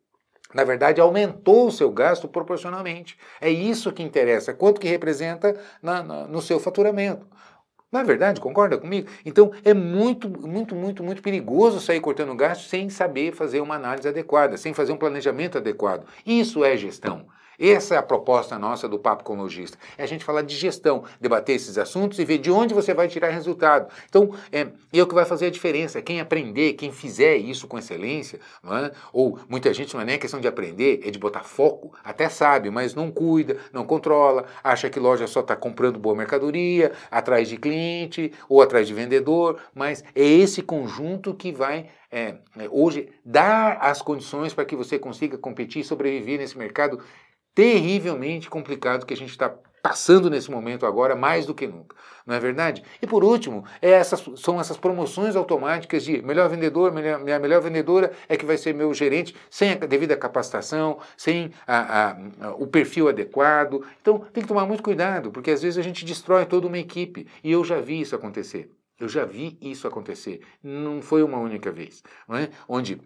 Na 0.53 0.63
verdade, 0.63 1.01
aumentou 1.01 1.67
o 1.67 1.71
seu 1.71 1.91
gasto 1.91 2.27
proporcionalmente. 2.27 3.17
É 3.41 3.49
isso 3.49 3.91
que 3.91 4.03
interessa, 4.03 4.53
quanto 4.53 4.79
que 4.79 4.87
representa 4.87 5.59
na, 5.81 6.03
na, 6.03 6.27
no 6.27 6.41
seu 6.41 6.59
faturamento. 6.59 7.25
Não 7.91 7.99
é 7.99 8.03
verdade? 8.03 8.41
Concorda 8.41 8.77
comigo? 8.77 9.07
Então 9.23 9.51
é 9.63 9.73
muito, 9.73 10.27
muito, 10.27 10.75
muito, 10.75 11.03
muito 11.03 11.21
perigoso 11.21 11.79
sair 11.79 11.99
cortando 11.99 12.35
gasto 12.35 12.67
sem 12.67 12.89
saber 12.89 13.33
fazer 13.33 13.61
uma 13.61 13.75
análise 13.75 14.07
adequada, 14.07 14.57
sem 14.57 14.73
fazer 14.73 14.91
um 14.91 14.97
planejamento 14.97 15.59
adequado. 15.59 16.05
Isso 16.25 16.63
é 16.63 16.75
gestão. 16.75 17.27
Essa 17.59 17.95
é 17.95 17.97
a 17.97 18.03
proposta 18.03 18.57
nossa 18.57 18.87
do 18.87 18.97
Papo 18.97 19.23
com 19.23 19.35
Logista. 19.35 19.77
É 19.97 20.03
a 20.03 20.07
gente 20.07 20.25
falar 20.25 20.41
de 20.41 20.55
gestão, 20.55 21.03
debater 21.19 21.55
esses 21.55 21.77
assuntos 21.77 22.19
e 22.19 22.25
ver 22.25 22.39
de 22.39 22.51
onde 22.51 22.73
você 22.73 22.93
vai 22.93 23.07
tirar 23.07 23.29
resultado. 23.29 23.91
Então, 24.09 24.31
é, 24.51 24.67
é 24.91 25.01
o 25.01 25.07
que 25.07 25.13
vai 25.13 25.25
fazer 25.25 25.47
a 25.47 25.49
diferença. 25.49 26.01
Quem 26.01 26.19
aprender, 26.19 26.73
quem 26.73 26.91
fizer 26.91 27.37
isso 27.37 27.67
com 27.67 27.77
excelência, 27.77 28.39
é? 28.65 28.91
ou 29.11 29.39
muita 29.47 29.73
gente 29.73 29.93
não 29.93 30.01
é 30.01 30.05
nem 30.05 30.19
questão 30.19 30.39
de 30.39 30.47
aprender, 30.47 31.01
é 31.05 31.11
de 31.11 31.19
botar 31.19 31.43
foco, 31.43 31.93
até 32.03 32.29
sabe, 32.29 32.69
mas 32.69 32.95
não 32.95 33.11
cuida, 33.11 33.57
não 33.71 33.85
controla, 33.85 34.45
acha 34.63 34.89
que 34.89 34.99
loja 34.99 35.27
só 35.27 35.41
está 35.41 35.55
comprando 35.55 35.99
boa 35.99 36.15
mercadoria, 36.15 36.91
atrás 37.11 37.47
de 37.47 37.57
cliente 37.57 38.31
ou 38.49 38.61
atrás 38.61 38.87
de 38.87 38.93
vendedor, 38.93 39.59
mas 39.73 40.03
é 40.15 40.23
esse 40.23 40.61
conjunto 40.61 41.33
que 41.33 41.51
vai 41.51 41.87
é, 42.13 42.35
é 42.59 42.69
hoje 42.69 43.09
dar 43.25 43.79
as 43.81 43.99
condições 43.99 44.53
para 44.53 44.65
que 44.65 44.75
você 44.75 44.99
consiga 44.99 45.35
competir 45.35 45.81
e 45.81 45.83
sobreviver 45.83 46.37
nesse 46.37 46.55
mercado 46.55 46.99
terrivelmente 47.53 48.49
complicado 48.49 49.05
que 49.05 49.13
a 49.13 49.17
gente 49.17 49.31
está 49.31 49.53
passando 49.83 50.29
nesse 50.29 50.49
momento 50.49 50.85
agora 50.85 51.13
mais 51.13 51.45
do 51.45 51.53
que 51.53 51.67
nunca, 51.67 51.93
não 52.25 52.33
é 52.33 52.39
verdade? 52.39 52.81
E 53.01 53.05
por 53.05 53.21
último, 53.21 53.65
é 53.81 53.89
essas, 53.89 54.23
são 54.37 54.57
essas 54.57 54.77
promoções 54.77 55.35
automáticas 55.35 56.05
de 56.05 56.21
melhor 56.21 56.47
vendedor, 56.47 56.93
melhor, 56.93 57.19
minha 57.19 57.37
melhor 57.37 57.61
vendedora 57.61 58.13
é 58.29 58.37
que 58.37 58.45
vai 58.45 58.57
ser 58.57 58.73
meu 58.73 58.93
gerente, 58.93 59.35
sem 59.49 59.73
a 59.73 59.75
devida 59.75 60.15
capacitação, 60.15 60.99
sem 61.17 61.51
a, 61.67 61.77
a, 61.77 62.11
a, 62.47 62.51
o 62.55 62.65
perfil 62.65 63.09
adequado. 63.09 63.85
Então 64.01 64.19
tem 64.31 64.41
que 64.41 64.47
tomar 64.47 64.65
muito 64.65 64.81
cuidado, 64.81 65.31
porque 65.31 65.51
às 65.51 65.61
vezes 65.61 65.77
a 65.77 65.81
gente 65.81 66.05
destrói 66.05 66.45
toda 66.45 66.65
uma 66.65 66.79
equipe, 66.79 67.27
e 67.43 67.51
eu 67.51 67.61
já 67.65 67.81
vi 67.81 67.99
isso 67.99 68.15
acontecer. 68.15 68.71
Eu 68.97 69.09
já 69.09 69.25
vi 69.25 69.57
isso 69.59 69.85
acontecer. 69.85 70.41
Não 70.63 71.01
foi 71.01 71.23
uma 71.23 71.37
única 71.37 71.73
vez, 71.73 72.01
não 72.25 72.37
é? 72.37 72.49
onde 72.69 73.01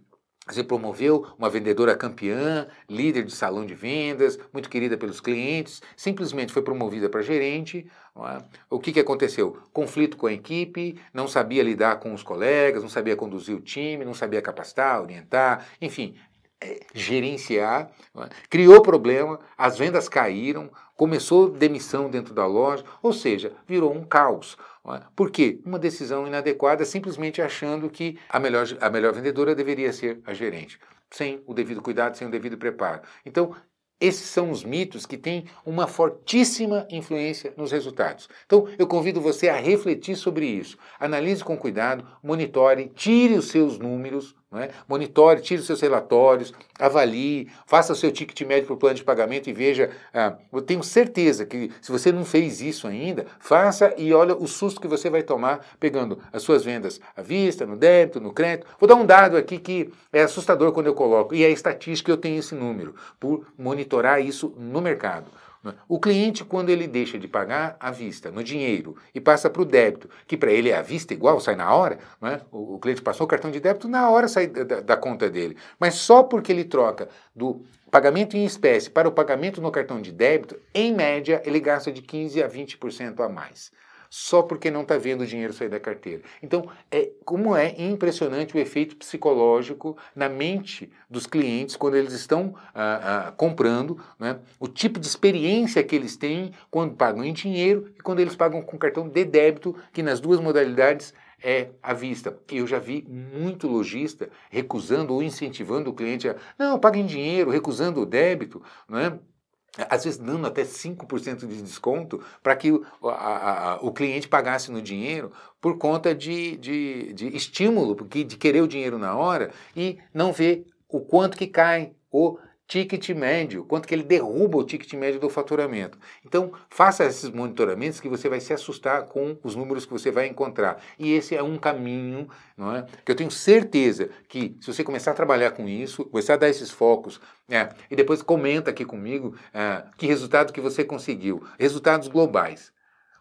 você 0.54 0.64
promoveu 0.64 1.28
uma 1.38 1.50
vendedora 1.50 1.96
campeã, 1.96 2.68
líder 2.90 3.24
de 3.24 3.34
salão 3.34 3.66
de 3.66 3.76
vendas, 3.76 4.40
muito 4.54 4.70
querida 4.70 4.98
pelos 4.98 5.20
clientes, 5.20 5.82
simplesmente 5.96 6.54
foi 6.54 6.62
promovida 6.62 7.10
para 7.10 7.22
gerente. 7.22 7.88
É? 8.18 8.44
O 8.70 8.80
que, 8.80 8.92
que 8.92 9.00
aconteceu? 9.00 9.58
Conflito 9.72 10.18
com 10.18 10.28
a 10.28 10.34
equipe, 10.34 11.00
não 11.14 11.28
sabia 11.28 11.62
lidar 11.62 12.00
com 12.00 12.14
os 12.14 12.24
colegas, 12.24 12.82
não 12.82 12.90
sabia 12.90 13.16
conduzir 13.16 13.56
o 13.56 13.62
time, 13.62 14.06
não 14.06 14.14
sabia 14.14 14.42
capacitar, 14.42 15.02
orientar, 15.02 15.68
enfim, 15.82 16.16
é, 16.60 16.80
gerenciar. 16.94 17.92
É? 18.18 18.30
Criou 18.50 18.82
problema, 18.82 19.40
as 19.58 19.78
vendas 19.78 20.10
caíram, 20.10 20.72
começou 20.98 21.50
demissão 21.50 22.10
dentro 22.10 22.34
da 22.34 22.46
loja, 22.46 22.84
ou 23.02 23.14
seja, 23.14 23.54
virou 23.66 23.94
um 23.94 24.04
caos. 24.04 24.58
É? 24.88 25.02
Por 25.16 25.30
quê? 25.30 25.62
Uma 25.66 25.78
decisão 25.78 26.26
inadequada, 26.26 26.84
simplesmente 26.84 27.42
achando 27.42 27.90
que 27.90 28.18
a 28.30 28.40
melhor, 28.40 28.66
a 28.82 28.90
melhor 28.90 29.14
vendedora 29.14 29.54
deveria 29.54 29.94
ser 29.94 30.22
a 30.26 30.34
gerente, 30.34 30.80
sem 31.12 31.42
o 31.46 31.54
devido 31.54 31.82
cuidado, 31.82 32.18
sem 32.18 32.28
o 32.28 32.32
devido 32.32 32.58
preparo. 32.58 33.02
Então, 33.26 33.54
esses 34.00 34.28
são 34.28 34.52
os 34.52 34.64
mitos 34.64 35.06
que 35.06 35.18
têm 35.18 35.46
uma 35.66 35.88
fortíssima 35.88 36.88
influência 36.90 37.52
nos 37.58 37.72
resultados. 37.72 38.30
Então, 38.46 38.68
eu 38.78 38.86
convido 38.86 39.20
você 39.20 39.50
a 39.50 39.58
refletir 39.58 40.16
sobre 40.16 40.46
isso. 40.46 40.78
Analise 41.00 41.44
com 41.44 41.58
cuidado, 41.58 42.08
monitore, 42.22 42.92
tire 42.94 43.34
os 43.34 43.48
seus 43.48 43.80
números, 43.80 44.36
é? 44.54 44.70
Monitore, 44.88 45.42
tire 45.42 45.60
os 45.60 45.68
seus 45.68 45.82
relatórios, 45.82 46.54
avalie, 46.80 47.50
faça 47.66 47.92
o 47.92 47.96
seu 47.96 48.12
ticket 48.12 48.48
médio 48.48 48.66
para 48.68 48.76
o 48.76 48.78
plano 48.78 48.96
de 48.96 49.04
pagamento 49.04 49.50
e 49.50 49.54
veja. 49.54 49.92
Ah, 50.14 50.38
eu 50.54 50.62
tenho 50.62 50.82
certeza 50.82 51.46
que 51.46 51.70
se 51.82 51.92
você 51.92 52.14
não 52.14 52.24
fez 52.24 52.62
isso 52.62 52.88
ainda, 52.88 53.26
faça 53.40 53.94
e 53.98 54.14
olha 54.14 54.34
o 54.34 54.48
susto 54.48 54.80
que 54.80 54.88
você 54.88 55.10
vai 55.10 55.22
tomar 55.22 55.66
pegando 55.82 56.20
as 56.32 56.44
suas 56.44 56.64
vendas 56.64 57.02
à 57.16 57.22
vista, 57.22 57.66
no 57.66 57.76
débito, 57.76 58.22
no 58.22 58.32
crédito. 58.32 58.68
Vou 58.80 58.88
dar 58.88 58.96
um 58.96 59.06
dado 59.06 59.36
aqui 59.36 59.60
que 59.60 59.92
é 60.14 60.22
assustador 60.22 60.72
quando 60.72 60.88
eu 60.88 60.94
coloco, 60.94 61.36
e 61.36 61.44
é 61.44 61.50
estatística 61.50 62.10
eu 62.10 62.18
tenho 62.18 62.40
esse 62.40 62.56
número, 62.56 62.96
por 63.20 63.46
monitorar 63.58 64.24
isso 64.24 64.54
no 64.58 64.80
mercado. 64.80 65.30
Né? 65.64 65.74
O 65.88 66.00
cliente, 66.00 66.44
quando 66.44 66.70
ele 66.70 66.88
deixa 66.88 67.18
de 67.18 67.28
pagar 67.28 67.76
à 67.80 67.92
vista, 67.92 68.32
no 68.32 68.44
dinheiro, 68.44 68.96
e 69.14 69.20
passa 69.20 69.50
para 69.50 69.62
o 69.62 69.66
débito, 69.66 70.10
que 70.26 70.38
para 70.38 70.52
ele 70.52 70.70
é 70.70 70.78
à 70.78 70.82
vista 70.82 71.14
igual, 71.14 71.40
sai 71.40 71.56
na 71.56 71.74
hora, 71.74 72.00
né? 72.22 72.42
o, 72.52 72.76
o, 72.76 72.80
cliente 72.80 73.02
passou 73.02 73.26
o 73.26 73.30
cartão 73.30 73.52
de 73.52 73.60
débito, 73.60 73.88
na 73.88 74.10
hora 74.10 74.28
sai 74.28 74.48
da, 74.48 74.82
da 74.82 74.98
conta 74.98 75.30
dele. 75.30 75.58
Mas 75.80 75.96
só 75.96 76.24
porque 76.24 76.52
ele 76.52 76.64
troca 76.64 77.10
do 77.36 77.64
pagamento 77.90 78.36
em 78.36 78.46
espécie 78.46 78.90
para 78.90 79.08
o 79.08 79.12
pagamento 79.12 79.62
no 79.62 79.72
cartão 79.72 80.02
de 80.02 80.12
débito, 80.12 80.60
em 80.74 80.94
média, 80.94 81.42
ele 81.46 81.60
gasta 81.60 81.92
de 81.92 82.02
15% 82.02 82.44
a 82.44 82.50
20% 82.50 83.20
a 83.26 83.30
mais 83.30 83.72
só 84.10 84.42
porque 84.42 84.72
não 84.72 84.82
está 84.82 84.98
vendo 84.98 85.22
o 85.22 85.26
dinheiro 85.26 85.54
sair 85.54 85.70
da 85.70 85.80
carteira. 85.80 86.22
Então, 86.42 86.70
é, 86.92 87.10
como 87.26 87.56
é 87.56 87.76
impressionante 87.78 88.56
o 88.56 88.60
efeito 88.60 88.96
psicológico 88.96 89.98
na 90.16 90.30
mente 90.30 90.92
dos 91.10 91.26
clientes 91.26 91.76
quando 91.76 91.96
eles 91.96 92.14
estão 92.14 92.56
ah, 92.74 93.28
ah, 93.28 93.32
comprando, 93.32 94.00
né, 94.20 94.40
o 94.60 94.68
tipo 94.68 95.00
de 95.00 95.08
experiência 95.08 95.84
que 95.84 95.96
eles 95.96 96.18
têm 96.18 96.52
quando 96.70 96.96
pagam 96.96 97.24
em 97.24 97.34
dinheiro 97.34 97.92
e 97.98 98.02
quando 98.02 98.20
eles 98.20 98.36
pagam 98.36 98.62
com 98.62 98.78
cartão 98.78 99.08
de 99.08 99.26
débito, 99.26 99.76
que 99.92 100.04
nas 100.04 100.20
duas 100.20 100.40
modalidades 100.40 101.14
é 101.44 101.70
à 101.82 101.94
vista. 101.94 102.38
Eu 102.52 102.66
já 102.66 102.80
vi 102.80 103.06
muito 103.08 103.68
lojista 103.68 104.30
recusando 104.50 105.14
ou 105.14 105.22
incentivando 105.22 105.90
o 105.90 105.94
cliente 105.94 106.28
a, 106.28 106.36
não, 106.58 106.80
paga 106.80 106.98
em 106.98 107.06
dinheiro, 107.06 107.52
recusando 107.52 108.02
o 108.02 108.06
débito, 108.06 108.62
né? 108.90 109.20
Às 109.90 110.04
vezes 110.04 110.20
dando 110.20 110.48
até 110.48 110.64
5% 110.64 111.46
de 111.48 111.62
desconto 111.62 112.24
para 112.42 112.56
que 112.56 112.72
o, 112.72 112.84
a, 113.04 113.74
a, 113.74 113.76
o 113.78 113.92
cliente 113.92 114.28
pagasse 114.28 114.72
no 114.72 114.82
dinheiro 114.82 115.32
por 115.62 115.78
conta 115.78 116.16
de, 116.16 116.58
de, 116.58 117.14
de 117.14 117.36
estímulo, 117.36 117.96
de 117.96 118.38
querer 118.38 118.62
o 118.62 118.68
dinheiro 118.68 118.98
na 118.98 119.16
hora 119.16 119.52
e 119.76 119.98
não 120.14 120.32
ver 120.32 120.66
o 120.90 121.02
quanto 121.02 121.38
que 121.38 121.48
cai 121.48 121.92
o 122.12 122.38
ticket 122.68 123.10
médio, 123.10 123.64
quanto 123.64 123.88
que 123.88 123.96
ele 123.96 124.04
derruba 124.04 124.58
o 124.58 124.64
ticket 124.64 124.94
médio 124.94 125.20
do 125.20 125.30
faturamento. 125.30 125.98
Então, 126.26 126.52
faça 126.70 127.06
esses 127.06 127.30
monitoramentos 127.30 128.02
que 128.02 128.10
você 128.10 128.28
vai 128.28 128.42
se 128.42 128.54
assustar 128.54 129.04
com 129.04 129.38
os 129.42 129.56
números 129.56 129.86
que 129.86 129.94
você 129.94 130.12
vai 130.12 130.28
encontrar. 130.28 130.84
E 131.00 131.14
esse 131.14 131.36
é 131.36 131.42
um 131.42 131.58
caminho, 131.58 132.28
não 132.58 132.76
é? 132.76 132.86
Que 133.06 133.12
eu 133.12 133.16
tenho 133.16 133.32
certeza 133.32 134.10
que 134.28 134.58
se 134.60 134.74
você 134.74 134.84
começar 134.84 135.12
a 135.12 135.16
trabalhar 135.16 135.52
com 135.52 135.68
isso, 135.68 136.04
começar 136.06 136.34
a 136.34 136.38
dar 136.38 136.50
esses 136.50 136.70
focos, 136.70 137.22
é, 137.50 137.70
e 137.90 137.96
depois 137.96 138.22
comenta 138.22 138.72
aqui 138.72 138.84
comigo 138.84 139.34
é, 139.54 139.84
que 139.98 140.06
resultado 140.06 140.52
que 140.52 140.60
você 140.60 140.84
conseguiu, 140.84 141.42
resultados 141.58 142.10
globais. 142.10 142.74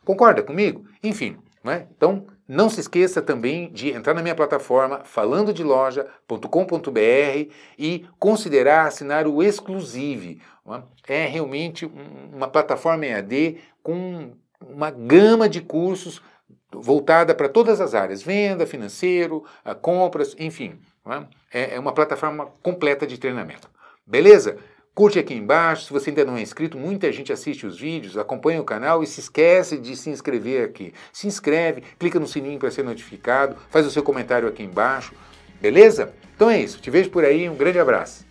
Concorda 0.05 0.43
comigo? 0.43 0.85
Enfim, 1.03 1.39
é? 1.65 1.87
então 1.97 2.27
não 2.49 2.71
se 2.71 2.81
esqueça 2.81 3.21
também 3.21 3.71
de 3.73 3.91
entrar 3.91 4.15
na 4.15 4.23
minha 4.23 4.35
plataforma 4.35 5.01
falando 5.05 5.53
de 5.53 5.65
loja.com.br 5.65 7.53
e 7.79 8.07
considerar 8.19 8.87
assinar 8.87 9.27
o 9.27 9.43
Exclusive. 9.43 10.41
É? 11.09 11.27
realmente 11.27 11.91
uma 12.33 12.49
plataforma 12.49 13.07
EAD 13.07 13.59
com 13.83 14.33
uma 14.61 14.91
gama 14.91 15.49
de 15.49 15.61
cursos 15.61 16.21
voltada 16.73 17.35
para 17.35 17.49
todas 17.49 17.81
as 17.81 17.95
áreas, 17.95 18.23
venda, 18.23 18.67
financeiro, 18.67 19.45
compras, 19.81 20.35
enfim. 20.39 20.79
É? 21.53 21.75
é 21.75 21.81
uma 21.81 21.93
plataforma 21.93 22.47
completa 22.63 23.07
de 23.07 23.19
treinamento. 23.19 23.71
Beleza? 24.05 24.59
Curte 24.97 25.19
aqui 25.19 25.35
embaixo, 25.35 25.85
se 25.85 25.93
você 25.93 26.09
ainda 26.09 26.25
não 26.25 26.39
é 26.39 26.41
inscrito, 26.41 26.79
muita 26.79 27.13
gente 27.13 27.31
assiste 27.31 27.67
os 27.67 27.79
vídeos, 27.79 28.17
acompanha 28.17 28.63
o 28.63 28.65
canal 28.65 29.03
e 29.03 29.07
se 29.07 29.21
esquece 29.21 29.77
de 29.77 29.95
se 29.95 30.09
inscrever 30.09 30.65
aqui. 30.65 30.95
Se 31.13 31.27
inscreve, 31.27 31.83
clica 31.99 32.19
no 32.19 32.27
sininho 32.27 32.59
para 32.59 32.71
ser 32.71 32.83
notificado, 32.83 33.59
faz 33.69 33.87
o 33.87 33.91
seu 33.91 34.03
comentário 34.03 34.49
aqui 34.49 34.63
embaixo, 34.63 35.13
beleza? 35.61 36.15
Então 36.35 36.49
é 36.49 36.59
isso, 36.59 36.81
te 36.81 36.91
vejo 36.91 37.11
por 37.11 37.27
aí, 37.27 37.47
um 37.47 37.57
grande 37.57 37.79
abraço. 37.79 38.25